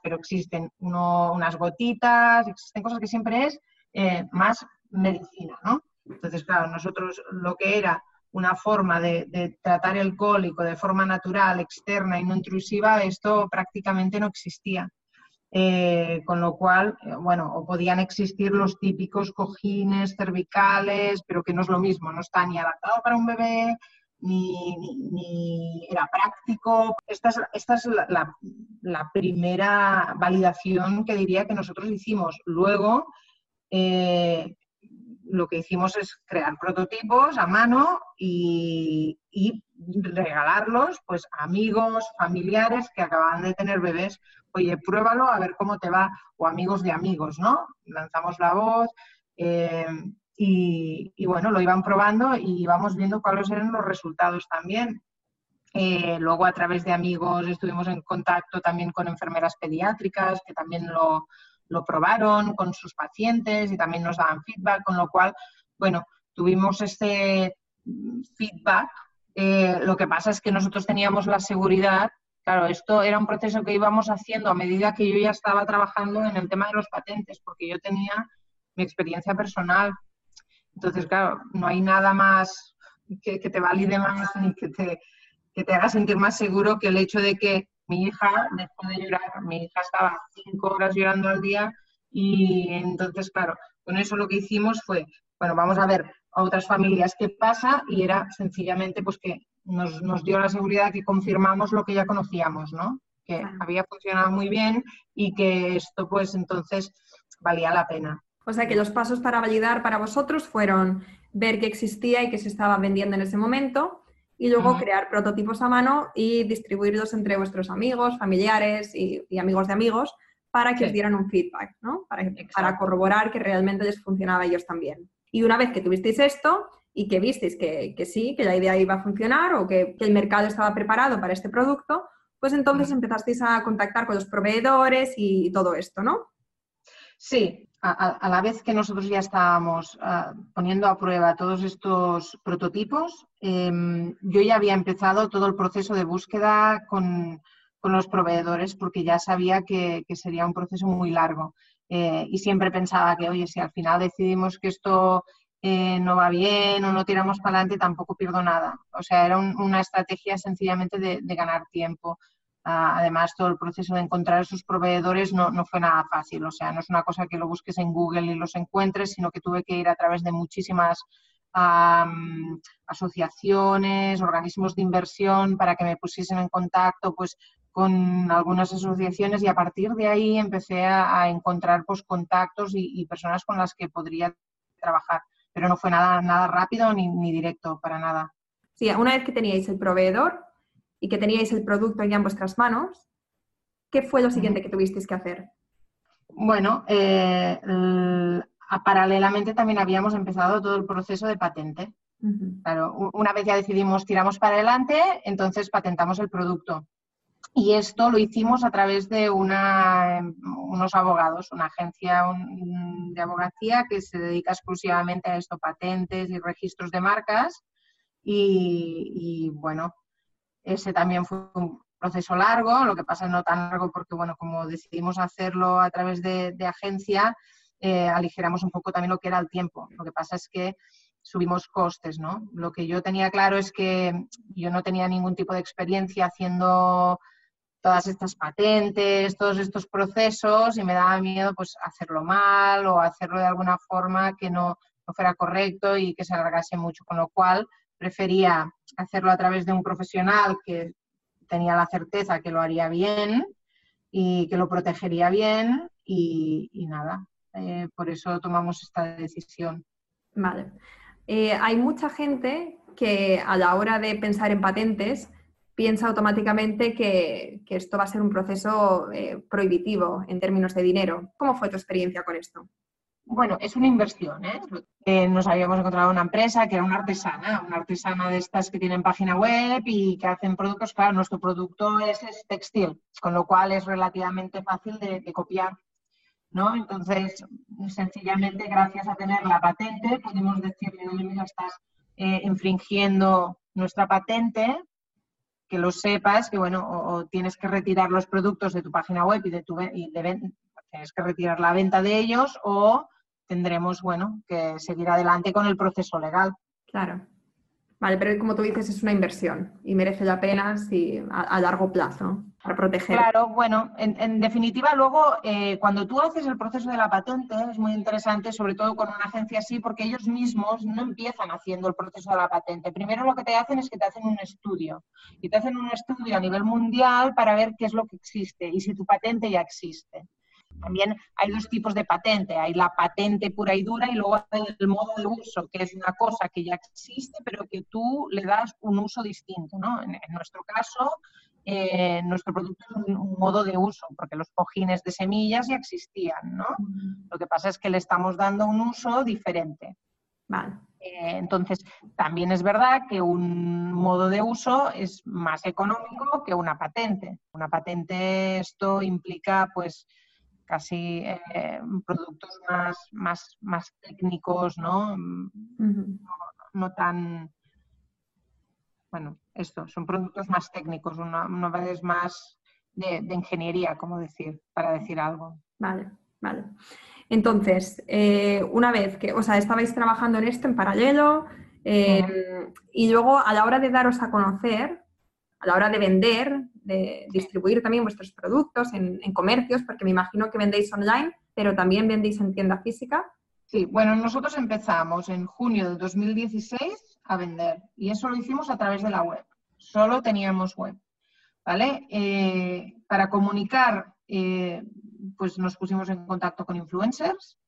pero 0.02 0.16
existen 0.16 0.70
unas 0.78 1.56
gotitas, 1.56 2.46
existen 2.46 2.82
cosas 2.82 2.98
que 2.98 3.06
siempre 3.06 3.46
es 3.46 3.58
eh, 3.98 4.28
más 4.30 4.62
medicina, 4.90 5.58
¿no? 5.64 5.82
Entonces, 6.04 6.44
claro, 6.44 6.66
nosotros 6.68 7.22
lo 7.32 7.54
que 7.54 7.78
era 7.78 8.02
una 8.32 8.54
forma 8.54 9.00
de, 9.00 9.58
tratar 9.62 9.96
el 9.96 10.14
cólico 10.14 10.62
de 10.62 10.76
forma 10.76 11.06
natural, 11.06 11.60
externa 11.60 12.20
y 12.20 12.24
no 12.24 12.36
intrusiva, 12.36 13.02
esto 13.02 13.48
prácticamente 13.48 14.20
no 14.20 14.26
existía. 14.26 14.86
Eh, 15.50 16.20
con 16.26 16.42
lo 16.42 16.56
cual, 16.56 16.98
eh, 17.06 17.14
bueno, 17.18 17.50
o 17.54 17.64
podían 17.64 17.98
existir 17.98 18.52
los 18.52 18.78
típicos 18.78 19.32
cojines 19.32 20.14
cervicales, 20.14 21.22
pero 21.26 21.42
que 21.42 21.54
no 21.54 21.62
es 21.62 21.68
lo 21.68 21.78
mismo, 21.78 22.12
no 22.12 22.20
está 22.20 22.44
ni 22.44 22.58
adaptado 22.58 23.00
para 23.02 23.16
un 23.16 23.24
bebé, 23.24 23.74
ni, 24.20 25.86
era 25.88 26.06
práctico. 26.12 26.94
Esta 27.06 27.30
es, 27.30 27.86
la, 28.82 29.10
primera 29.14 30.14
validación 30.18 31.06
que 31.06 31.16
diría 31.16 31.46
que 31.46 31.54
nosotros 31.54 31.88
hicimos. 31.88 32.38
Luego, 32.44 33.06
eh, 33.70 34.56
lo 35.28 35.46
que 35.48 35.58
hicimos 35.58 35.96
es 35.96 36.16
crear 36.24 36.56
prototipos 36.58 37.36
a 37.38 37.46
mano 37.46 38.00
y, 38.18 39.18
regalarlos 40.02 41.00
pues, 41.06 41.26
a 41.32 41.44
amigos, 41.44 42.04
familiares 42.18 42.88
que 42.94 43.02
acaban 43.02 43.42
de 43.42 43.54
tener 43.54 43.80
bebés. 43.80 44.20
Oye, 44.52 44.78
pruébalo 44.78 45.28
a 45.28 45.38
ver 45.38 45.54
cómo 45.58 45.78
te 45.78 45.90
va, 45.90 46.10
o 46.36 46.46
amigos 46.46 46.82
de 46.82 46.92
amigos, 46.92 47.38
¿no? 47.38 47.66
Lanzamos 47.84 48.38
la 48.38 48.54
voz 48.54 48.88
eh, 49.36 49.86
y, 50.36 51.26
bueno, 51.26 51.50
lo 51.50 51.60
iban 51.60 51.82
probando 51.82 52.36
y 52.36 52.62
íbamos 52.62 52.96
viendo 52.96 53.20
cuáles 53.20 53.50
eran 53.50 53.72
los 53.72 53.84
resultados 53.84 54.46
también. 54.48 55.02
Eh, 55.74 56.16
luego 56.20 56.46
a 56.46 56.52
través 56.52 56.84
de 56.84 56.92
amigos 56.92 57.46
estuvimos 57.48 57.86
en 57.88 58.00
contacto 58.00 58.60
también 58.60 58.92
con 58.92 59.08
enfermeras 59.08 59.56
pediátricas 59.60 60.40
que 60.46 60.54
también 60.54 60.86
lo, 60.86 61.26
lo 61.68 61.84
probaron 61.84 62.54
con 62.54 62.72
sus 62.72 62.94
pacientes 62.94 63.72
y 63.72 63.76
también 63.76 64.02
nos 64.02 64.16
daban 64.16 64.42
feedback, 64.42 64.82
con 64.84 64.96
lo 64.96 65.08
cual, 65.08 65.34
bueno, 65.78 66.04
tuvimos 66.34 66.80
este 66.80 67.56
feedback. 68.36 68.90
Eh, 69.34 69.80
lo 69.82 69.96
que 69.96 70.06
pasa 70.06 70.30
es 70.30 70.40
que 70.40 70.52
nosotros 70.52 70.86
teníamos 70.86 71.26
la 71.26 71.40
seguridad, 71.40 72.10
claro, 72.44 72.66
esto 72.66 73.02
era 73.02 73.18
un 73.18 73.26
proceso 73.26 73.62
que 73.62 73.74
íbamos 73.74 74.08
haciendo 74.08 74.50
a 74.50 74.54
medida 74.54 74.94
que 74.94 75.10
yo 75.10 75.18
ya 75.18 75.30
estaba 75.30 75.66
trabajando 75.66 76.24
en 76.24 76.36
el 76.36 76.48
tema 76.48 76.68
de 76.68 76.74
los 76.74 76.88
patentes, 76.88 77.40
porque 77.44 77.68
yo 77.68 77.78
tenía 77.78 78.26
mi 78.76 78.84
experiencia 78.84 79.34
personal. 79.34 79.92
Entonces, 80.74 81.06
claro, 81.06 81.40
no 81.52 81.66
hay 81.66 81.80
nada 81.80 82.14
más 82.14 82.76
que, 83.22 83.38
te 83.38 83.60
valide 83.60 83.98
más 83.98 84.30
ni 84.36 84.54
que 84.54 84.68
te, 84.68 85.00
que 85.54 85.64
te 85.64 85.74
haga 85.74 85.88
sentir 85.88 86.16
más 86.16 86.36
seguro 86.36 86.78
que 86.78 86.88
el 86.88 86.96
hecho 86.96 87.20
de 87.20 87.36
que 87.36 87.68
mi 87.88 88.04
hija 88.04 88.48
dejó 88.56 88.88
de 88.88 89.04
llorar, 89.04 89.42
mi 89.42 89.64
hija 89.64 89.80
estaba 89.80 90.18
cinco 90.32 90.68
horas 90.68 90.94
llorando 90.94 91.28
al 91.28 91.40
día 91.40 91.72
y 92.10 92.72
entonces, 92.72 93.30
claro, 93.30 93.54
con 93.84 93.96
eso 93.96 94.16
lo 94.16 94.28
que 94.28 94.36
hicimos 94.36 94.82
fue, 94.84 95.06
bueno, 95.38 95.54
vamos 95.54 95.78
a 95.78 95.86
ver 95.86 96.10
a 96.32 96.42
otras 96.42 96.66
familias 96.66 97.14
qué 97.18 97.28
pasa 97.28 97.82
y 97.88 98.02
era 98.02 98.26
sencillamente 98.30 99.02
pues 99.02 99.18
que 99.18 99.40
nos, 99.64 100.02
nos 100.02 100.22
dio 100.24 100.38
la 100.38 100.48
seguridad 100.48 100.92
que 100.92 101.04
confirmamos 101.04 101.72
lo 101.72 101.84
que 101.84 101.94
ya 101.94 102.06
conocíamos, 102.06 102.72
¿no? 102.72 103.00
Que 103.24 103.42
había 103.60 103.84
funcionado 103.84 104.30
muy 104.30 104.48
bien 104.48 104.84
y 105.14 105.34
que 105.34 105.76
esto 105.76 106.08
pues 106.08 106.34
entonces 106.34 106.92
valía 107.40 107.72
la 107.72 107.86
pena. 107.86 108.22
O 108.46 108.52
sea 108.52 108.68
que 108.68 108.76
los 108.76 108.90
pasos 108.90 109.20
para 109.20 109.40
validar 109.40 109.82
para 109.82 109.98
vosotros 109.98 110.46
fueron 110.46 111.04
ver 111.32 111.58
que 111.58 111.66
existía 111.66 112.22
y 112.22 112.30
que 112.30 112.38
se 112.38 112.48
estaba 112.48 112.78
vendiendo 112.78 113.16
en 113.16 113.22
ese 113.22 113.36
momento, 113.36 114.04
y 114.38 114.50
luego 114.50 114.76
crear 114.76 115.08
prototipos 115.08 115.62
a 115.62 115.68
mano 115.68 116.08
y 116.14 116.44
distribuirlos 116.44 117.14
entre 117.14 117.36
vuestros 117.36 117.70
amigos, 117.70 118.18
familiares 118.18 118.94
y, 118.94 119.24
amigos 119.38 119.66
de 119.66 119.72
amigos 119.72 120.14
para 120.50 120.74
que 120.74 120.84
os 120.84 120.92
dieran 120.92 121.14
un 121.14 121.28
feedback, 121.28 121.76
¿no? 121.80 122.06
Para, 122.08 122.30
para, 122.54 122.78
corroborar 122.78 123.30
que 123.30 123.38
realmente 123.38 123.84
les 123.84 124.02
funcionaba 124.02 124.42
a 124.42 124.46
ellos 124.46 124.66
también. 124.66 125.10
Y 125.30 125.42
una 125.42 125.56
vez 125.56 125.72
que 125.72 125.80
tuvisteis 125.80 126.18
esto 126.18 126.68
y 126.92 127.08
que 127.08 127.20
visteis 127.20 127.56
que, 127.56 127.94
que 127.94 128.06
sí, 128.06 128.34
que 128.36 128.44
la 128.44 128.56
idea 128.56 128.76
iba 128.76 128.94
a 128.94 129.02
funcionar 129.02 129.54
o 129.54 129.66
que, 129.66 129.96
que, 129.98 130.04
el 130.04 130.12
mercado 130.12 130.46
estaba 130.46 130.74
preparado 130.74 131.20
para 131.20 131.32
este 131.32 131.50
producto, 131.50 132.08
pues 132.38 132.52
entonces 132.52 132.90
empezasteis 132.90 133.42
a 133.42 133.62
contactar 133.64 134.06
con 134.06 134.14
los 134.14 134.26
proveedores 134.26 135.14
y 135.16 135.50
todo 135.52 135.74
esto, 135.74 136.02
¿no? 136.02 136.28
Sí, 137.18 137.65
a, 137.82 138.28
la 138.28 138.40
vez 138.40 138.62
que 138.62 138.74
nosotros 138.74 139.08
ya 139.08 139.18
estábamos 139.18 139.98
ah, 140.00 140.32
poniendo 140.54 140.86
a 140.86 140.96
prueba 140.96 141.36
todos 141.36 141.62
estos 141.62 142.38
prototipos, 142.42 143.26
em, 143.40 144.14
yo 144.22 144.40
ya 144.40 144.56
había 144.56 144.74
empezado 144.74 145.28
todo 145.28 145.46
el 145.46 145.54
proceso 145.54 145.94
de 145.94 146.04
búsqueda 146.04 146.84
con, 146.88 147.40
los 147.82 148.08
proveedores 148.08 148.74
porque 148.74 149.04
ya 149.04 149.20
sabía 149.20 149.62
que, 149.62 150.04
sería 150.14 150.44
un 150.44 150.52
proceso 150.52 150.88
muy 150.88 151.10
largo. 151.12 151.54
Eh, 151.88 152.26
y 152.28 152.38
siempre 152.38 152.72
pensaba 152.72 153.14
que, 153.16 153.28
oye, 153.28 153.46
si 153.46 153.60
al 153.60 153.70
final 153.70 154.00
decidimos 154.00 154.58
que 154.58 154.66
esto 154.66 155.22
eh, 155.62 156.00
no 156.00 156.16
va 156.16 156.28
bien 156.28 156.84
o 156.84 156.92
no 156.92 157.04
tiramos 157.04 157.38
para 157.38 157.58
adelante, 157.58 157.78
tampoco 157.78 158.16
pierdo 158.16 158.42
nada. 158.42 158.74
O 158.92 159.04
sea, 159.04 159.24
era 159.24 159.38
una 159.38 159.80
estrategia 159.80 160.36
sencillamente 160.36 160.98
de 160.98 161.34
ganar 161.36 161.66
tiempo. 161.70 162.18
Ah, 162.68 162.98
además, 162.98 163.32
todo 163.36 163.46
el 163.46 163.58
proceso 163.58 163.94
de 163.94 164.00
encontrar 164.00 164.42
esos 164.42 164.64
proveedores 164.64 165.32
no, 165.32 165.52
fue 165.66 165.78
nada 165.78 166.04
fácil. 166.10 166.44
O 166.46 166.50
sea, 166.50 166.72
no 166.72 166.80
es 166.80 166.90
una 166.90 167.04
cosa 167.04 167.28
que 167.28 167.38
lo 167.38 167.46
busques 167.46 167.78
en 167.78 167.92
Google 167.92 168.22
y 168.22 168.34
los 168.34 168.56
encuentres, 168.56 169.12
sino 169.12 169.30
que 169.30 169.40
tuve 169.40 169.62
que 169.62 169.76
ir 169.76 169.88
a 169.88 169.94
través 169.94 170.24
de 170.24 170.32
muchísimas 170.32 170.98
asociaciones, 172.86 174.20
organismos 174.20 174.74
de 174.74 174.82
inversión 174.82 175.56
para 175.56 175.76
que 175.76 175.84
me 175.84 175.96
pusiesen 175.96 176.38
en 176.38 176.48
contacto 176.48 177.14
pues, 177.14 177.38
con 177.70 178.32
algunas 178.32 178.72
asociaciones 178.72 179.44
y 179.44 179.46
a 179.46 179.54
partir 179.54 179.92
de 179.92 180.08
ahí 180.08 180.36
empecé 180.36 180.84
a, 180.84 181.28
encontrar 181.28 181.84
pues, 181.86 182.02
contactos 182.02 182.72
y, 182.74 183.06
personas 183.06 183.44
con 183.44 183.58
las 183.58 183.74
que 183.74 183.88
podría 183.88 184.34
trabajar. 184.80 185.22
Pero 185.52 185.68
no 185.68 185.76
fue 185.76 185.92
nada, 185.92 186.20
nada 186.20 186.48
rápido 186.48 186.92
ni, 186.92 187.06
ni 187.06 187.30
directo, 187.30 187.78
para 187.80 188.00
nada. 188.00 188.34
Sí, 188.74 188.90
una 188.90 189.12
vez 189.12 189.24
que 189.24 189.32
teníais 189.32 189.68
el 189.68 189.78
proveedor, 189.78 190.45
y 191.00 191.08
que 191.08 191.18
teníais 191.18 191.52
el 191.52 191.64
producto 191.64 192.04
ya 192.04 192.16
en 192.16 192.22
vuestras 192.22 192.58
manos, 192.58 193.08
¿qué 193.90 194.02
fue 194.02 194.22
lo 194.22 194.30
siguiente 194.30 194.62
que 194.62 194.68
tuvisteis 194.68 195.06
que 195.06 195.14
hacer? 195.14 195.50
Bueno, 196.28 196.84
eh, 196.88 197.60
paralelamente 198.84 199.54
también 199.54 199.78
habíamos 199.78 200.14
empezado 200.14 200.60
todo 200.60 200.76
el 200.76 200.86
proceso 200.86 201.26
de 201.26 201.38
patente. 201.38 201.94
Claro, 202.62 203.10
una 203.12 203.32
vez 203.32 203.44
ya 203.44 203.56
decidimos 203.56 204.04
tiramos 204.04 204.38
para 204.38 204.56
adelante, 204.56 204.96
entonces 205.24 205.70
patentamos 205.70 206.18
el 206.18 206.30
producto. 206.30 206.86
Y 207.54 207.72
esto 207.72 208.10
lo 208.10 208.18
hicimos 208.18 208.64
a 208.64 208.70
través 208.70 209.08
de 209.08 209.30
una, 209.30 210.20
unos 210.44 210.94
abogados, 210.94 211.52
una 211.52 211.66
agencia 211.66 212.24
de 213.12 213.20
abogacía 213.20 213.86
que 213.88 214.02
se 214.02 214.18
dedica 214.18 214.52
exclusivamente 214.52 215.30
a 215.30 215.38
esto, 215.38 215.56
patentes 215.56 216.28
y 216.28 216.38
registros 216.38 216.90
de 216.90 217.00
marcas. 217.00 217.62
Y, 218.22 219.50
bueno, 219.54 219.94
ese 220.66 220.92
también 220.92 221.24
fue 221.24 221.38
un 221.54 221.80
proceso 221.98 222.36
largo, 222.36 222.84
lo 222.84 222.94
que 222.94 223.04
pasa 223.04 223.26
no 223.28 223.42
tan 223.42 223.70
largo 223.70 223.90
porque, 223.90 224.14
bueno, 224.14 224.36
como 224.36 224.66
decidimos 224.66 225.16
hacerlo 225.18 225.80
a 225.80 225.90
través 225.90 226.20
de, 226.20 226.54
agencia, 226.66 227.34
eh, 227.80 228.08
aligeramos 228.08 228.62
un 228.62 228.70
poco 228.70 228.92
también 228.92 229.10
lo 229.10 229.18
que 229.18 229.28
era 229.28 229.38
el 229.38 229.48
tiempo. 229.48 229.88
Lo 229.96 230.04
que 230.04 230.12
pasa 230.12 230.36
es 230.36 230.48
que 230.48 230.76
subimos 231.22 231.68
costes, 231.68 232.18
¿no? 232.18 232.48
Lo 232.52 232.72
que 232.72 232.86
yo 232.86 233.00
tenía 233.02 233.30
claro 233.30 233.56
es 233.56 233.72
que 233.72 234.12
yo 234.54 234.70
no 234.70 234.82
tenía 234.82 235.08
ningún 235.08 235.34
tipo 235.34 235.54
de 235.54 235.60
experiencia 235.60 236.26
haciendo 236.26 237.18
todas 237.80 238.08
estas 238.08 238.34
patentes, 238.34 239.36
todos 239.36 239.58
estos 239.58 239.86
procesos 239.86 240.76
y 240.76 240.82
me 240.82 240.94
daba 240.94 241.20
miedo 241.20 241.54
pues 241.54 241.76
hacerlo 241.82 242.24
mal 242.24 242.86
o 242.86 243.00
hacerlo 243.00 243.38
de 243.38 243.46
alguna 243.46 243.78
forma 243.78 244.36
que 244.36 244.50
no, 244.50 244.76
fuera 245.14 245.34
correcto 245.34 245.96
y 245.96 246.14
que 246.14 246.24
se 246.24 246.34
alargase 246.34 246.76
mucho, 246.76 247.04
con 247.04 247.16
lo 247.16 247.28
cual 247.28 247.66
prefería 247.98 248.70
hacerlo 248.96 249.30
a 249.30 249.36
través 249.36 249.66
de 249.66 249.72
un 249.72 249.82
profesional 249.82 250.56
que 250.64 250.92
tenía 251.48 251.76
la 251.76 251.86
certeza 251.86 252.40
que 252.40 252.50
lo 252.50 252.60
haría 252.60 252.88
bien 252.88 253.46
y 254.10 254.48
que 254.48 254.56
lo 254.56 254.68
protegería 254.68 255.30
bien 255.30 255.88
y, 256.04 256.86
nada, 256.88 257.26
eh, 257.54 257.88
por 257.94 258.08
eso 258.08 258.40
tomamos 258.40 258.82
esta 258.82 259.16
decisión. 259.16 259.84
Vale. 260.34 260.72
Eh, 261.26 261.52
hay 261.52 261.76
mucha 261.76 262.08
gente 262.08 262.78
que 262.94 263.42
a 263.44 263.56
la 263.56 263.74
hora 263.74 263.98
de 263.98 264.14
pensar 264.16 264.50
en 264.50 264.60
patentes 264.60 265.28
piensa 265.74 266.08
automáticamente 266.08 266.94
que, 266.94 267.60
esto 267.68 267.98
va 267.98 268.04
a 268.04 268.08
ser 268.08 268.22
un 268.22 268.30
proceso 268.30 269.12
eh, 269.12 269.38
prohibitivo 269.50 270.24
en 270.28 270.40
términos 270.40 270.74
de 270.74 270.82
dinero. 270.82 271.32
¿Cómo 271.36 271.54
fue 271.54 271.68
tu 271.68 271.76
experiencia 271.76 272.22
con 272.22 272.36
esto? 272.36 272.68
Bueno, 273.28 273.58
es 273.60 273.74
una 273.76 273.88
inversión. 273.88 274.44
¿eh? 274.44 275.28
nos 275.28 275.46
habíamos 275.46 275.78
encontrado 275.78 276.10
una 276.10 276.22
empresa 276.22 276.68
que 276.68 276.76
era 276.76 276.84
una 276.84 276.96
artesana, 276.96 277.64
una 277.66 277.78
artesana 277.78 278.30
de 278.30 278.38
estas 278.38 278.70
que 278.70 278.78
tienen 278.78 279.02
página 279.02 279.36
web 279.36 279.82
y 279.84 280.16
que 280.16 280.28
hacen 280.28 280.56
productos. 280.56 280.94
Claro, 280.94 281.12
nuestro 281.12 281.40
producto 281.40 281.98
es, 282.00 282.20
textil, 282.48 283.02
con 283.20 283.34
lo 283.34 283.44
cual 283.44 283.72
es 283.72 283.84
relativamente 283.84 284.62
fácil 284.62 284.98
de, 284.98 285.20
de 285.20 285.32
copiar. 285.32 285.76
¿no? 286.52 286.74
Entonces, 286.74 287.44
sencillamente, 287.88 288.66
gracias 288.68 289.08
a 289.08 289.14
tener 289.14 289.44
la 289.44 289.60
patente, 289.60 290.20
podemos 290.20 290.60
decirle, 290.60 291.04
no, 291.04 291.12
mira, 291.12 291.42
estás 291.42 291.72
eh, 292.16 292.40
infringiendo 292.44 293.60
nuestra 293.74 294.06
patente, 294.06 294.80
que 295.68 295.78
lo 295.78 295.90
sepas, 295.90 296.48
que 296.48 296.58
bueno, 296.58 296.88
o, 296.88 297.26
tienes 297.26 297.56
que 297.56 297.68
retirar 297.68 298.10
los 298.10 298.26
productos 298.26 298.72
de 298.72 298.82
tu 298.82 298.90
página 298.90 299.24
web 299.24 299.42
y 299.44 299.50
de 299.50 299.62
tu 299.64 299.78
y 299.80 300.12
tienes 300.12 301.12
que 301.12 301.22
retirar 301.22 301.60
la 301.60 301.72
venta 301.72 302.00
de 302.02 302.18
ellos, 302.18 302.58
o 302.62 303.08
tendremos, 303.46 304.02
bueno, 304.02 304.42
que 304.46 304.78
seguir 304.78 305.08
adelante 305.08 305.52
con 305.52 305.66
el 305.66 305.76
proceso 305.76 306.18
legal. 306.18 306.52
Claro. 306.86 307.26
Vale, 307.98 308.18
pero 308.18 308.38
como 308.38 308.54
tú 308.54 308.60
dices, 308.60 308.90
es 308.90 309.02
una 309.02 309.12
inversión 309.12 309.72
y 309.82 309.94
merece 309.94 310.22
la 310.24 310.38
pena 310.38 310.76
si, 310.76 311.22
a, 311.30 311.58
largo 311.60 311.90
plazo 311.90 312.44
para 312.62 312.76
proteger. 312.76 313.16
Claro, 313.16 313.48
bueno, 313.48 313.90
en, 313.96 314.38
definitiva, 314.38 314.94
luego 314.94 315.36
eh, 315.42 315.78
cuando 315.78 316.06
tú 316.06 316.20
haces 316.20 316.46
el 316.46 316.58
proceso 316.58 316.90
de 316.90 316.98
la 316.98 317.08
patente 317.08 317.54
es 317.70 317.78
muy 317.78 317.94
interesante, 317.94 318.52
sobre 318.52 318.74
todo 318.74 318.94
con 318.94 319.08
una 319.08 319.24
agencia 319.24 319.60
así, 319.60 319.80
porque 319.80 320.04
ellos 320.04 320.28
mismos 320.28 320.84
no 320.84 321.00
empiezan 321.00 321.50
haciendo 321.50 321.88
el 321.88 321.94
proceso 321.94 322.30
de 322.30 322.36
la 322.36 322.48
patente. 322.48 322.92
Primero 322.92 323.24
lo 323.24 323.34
que 323.34 323.44
te 323.44 323.56
hacen 323.56 323.78
es 323.78 323.88
que 323.88 323.96
te 323.96 324.04
hacen 324.04 324.26
un 324.26 324.38
estudio 324.42 325.02
y 325.40 325.48
te 325.48 325.56
hacen 325.56 325.74
un 325.74 325.88
estudio 325.90 326.36
a 326.36 326.40
nivel 326.40 326.64
mundial 326.64 327.32
para 327.34 327.54
ver 327.54 327.72
qué 327.78 327.86
es 327.86 327.94
lo 327.94 328.04
que 328.04 328.16
existe 328.16 328.68
y 328.68 328.78
si 328.80 328.94
tu 328.94 329.06
patente 329.06 329.50
ya 329.50 329.62
existe. 329.62 330.28
También 330.80 331.16
hay 331.36 331.50
dos 331.50 331.68
tipos 331.68 331.94
de 331.94 332.04
patente. 332.04 332.56
Hay 332.56 332.74
la 332.74 332.92
patente 332.96 333.50
pura 333.50 333.74
y 333.74 333.82
dura 333.82 334.10
y 334.10 334.14
luego 334.14 334.36
hay 334.50 334.62
el 334.78 334.88
modo 334.88 335.12
de 335.16 335.26
uso, 335.26 335.68
que 335.72 335.82
es 335.82 335.94
una 335.94 336.14
cosa 336.18 336.48
que 336.48 336.64
ya 336.64 336.74
existe, 336.74 337.38
pero 337.44 337.66
que 337.70 337.82
tú 337.82 338.28
le 338.30 338.42
das 338.42 338.74
un 338.80 338.98
uso 338.98 339.22
distinto. 339.22 339.78
¿no? 339.78 340.02
En, 340.02 340.18
nuestro 340.30 340.62
caso, 340.64 341.12
eh, 341.64 342.22
nuestro 342.24 342.52
producto 342.52 342.84
es 342.90 342.96
un, 342.96 343.34
modo 343.38 343.64
de 343.64 343.76
uso, 343.76 344.06
porque 344.16 344.36
los 344.36 344.50
cojines 344.54 345.02
de 345.02 345.12
semillas 345.12 345.68
ya 345.68 345.76
existían. 345.76 346.56
¿no? 346.56 346.66
Lo 347.30 347.38
que 347.38 347.46
pasa 347.46 347.68
es 347.68 347.78
que 347.78 347.90
le 347.90 347.98
estamos 347.98 348.36
dando 348.36 348.66
un 348.66 348.80
uso 348.80 349.24
diferente. 349.24 349.96
Eh, 351.00 351.38
entonces, 351.38 351.84
también 352.16 352.52
es 352.52 352.62
verdad 352.62 353.02
que 353.08 353.20
un 353.20 353.92
modo 353.92 354.28
de 354.28 354.42
uso 354.42 354.90
es 354.90 355.22
más 355.26 355.64
económico 355.66 356.42
que 356.44 356.54
una 356.54 356.78
patente. 356.78 357.38
Una 357.52 357.68
patente, 357.68 358.58
esto 358.58 359.02
implica, 359.02 359.70
pues, 359.74 360.06
casi 360.66 361.22
eh, 361.24 361.80
productos 362.04 362.60
más, 362.68 363.08
más, 363.12 363.56
más 363.60 363.94
técnicos, 364.00 364.76
¿no? 364.76 365.16
¿no? 365.16 366.92
tan, 366.92 367.50
bueno, 369.10 369.38
esto, 369.54 369.86
son 369.88 370.04
productos 370.04 370.48
más 370.50 370.70
técnicos, 370.70 371.16
una, 371.16 371.46
una 371.46 371.70
vez 371.70 372.02
más 372.02 372.58
de, 372.92 373.22
ingeniería, 373.30 373.96
como 373.96 374.18
decir, 374.18 374.60
para 374.74 374.92
decir 374.92 375.20
algo. 375.20 375.58
Vale, 375.78 376.10
vale. 376.40 376.64
Entonces, 377.28 378.02
eh, 378.06 378.62
una 378.70 378.90
vez 378.92 379.16
que, 379.16 379.32
o 379.32 379.42
sea, 379.42 379.58
estabais 379.58 379.94
trabajando 379.94 380.38
en 380.38 380.48
esto 380.48 380.68
en 380.68 380.76
paralelo 380.76 381.46
em, 381.84 382.72
y 382.92 383.10
luego 383.10 383.38
a 383.38 383.52
la 383.52 383.64
hora 383.64 383.78
de 383.78 383.90
daros 383.90 384.20
a 384.22 384.30
conocer, 384.30 385.02
a 385.60 385.66
la 385.66 385.74
hora 385.74 385.88
de 385.88 385.98
vender, 385.98 386.68
de 386.86 387.26
distribuir 387.30 387.82
también 387.82 388.04
vuestros 388.04 388.32
productos 388.32 388.92
en, 388.94 389.20
comercios, 389.32 389.82
porque 389.82 390.04
me 390.04 390.12
imagino 390.12 390.50
que 390.50 390.58
vendéis 390.58 390.92
online, 390.92 391.32
pero 391.54 391.74
también 391.74 392.06
vendéis 392.06 392.40
en 392.40 392.52
tienda 392.52 392.78
física. 392.78 393.24
Sí, 393.64 393.84
bueno, 393.84 394.14
nosotros 394.14 394.56
empezamos 394.56 395.28
en 395.28 395.46
junio 395.46 395.90
de 395.90 395.96
2016 395.96 397.20
a 397.24 397.36
vender 397.36 397.82
y 397.96 398.10
eso 398.10 398.28
lo 398.28 398.36
hicimos 398.36 398.70
a 398.70 398.78
través 398.78 399.02
de 399.02 399.10
la 399.10 399.22
web. 399.22 399.44
Solo 399.76 400.22
teníamos 400.22 400.76
web, 400.76 400.96
¿vale? 401.64 402.06
Eh, 402.08 402.94
para 403.08 403.28
comunicar, 403.28 404.14
eh, 404.28 404.84
pues 405.36 405.58
nos 405.58 405.76
pusimos 405.76 406.08
en 406.08 406.24
contacto 406.24 406.64
con 406.64 406.76
influencers 406.76 407.58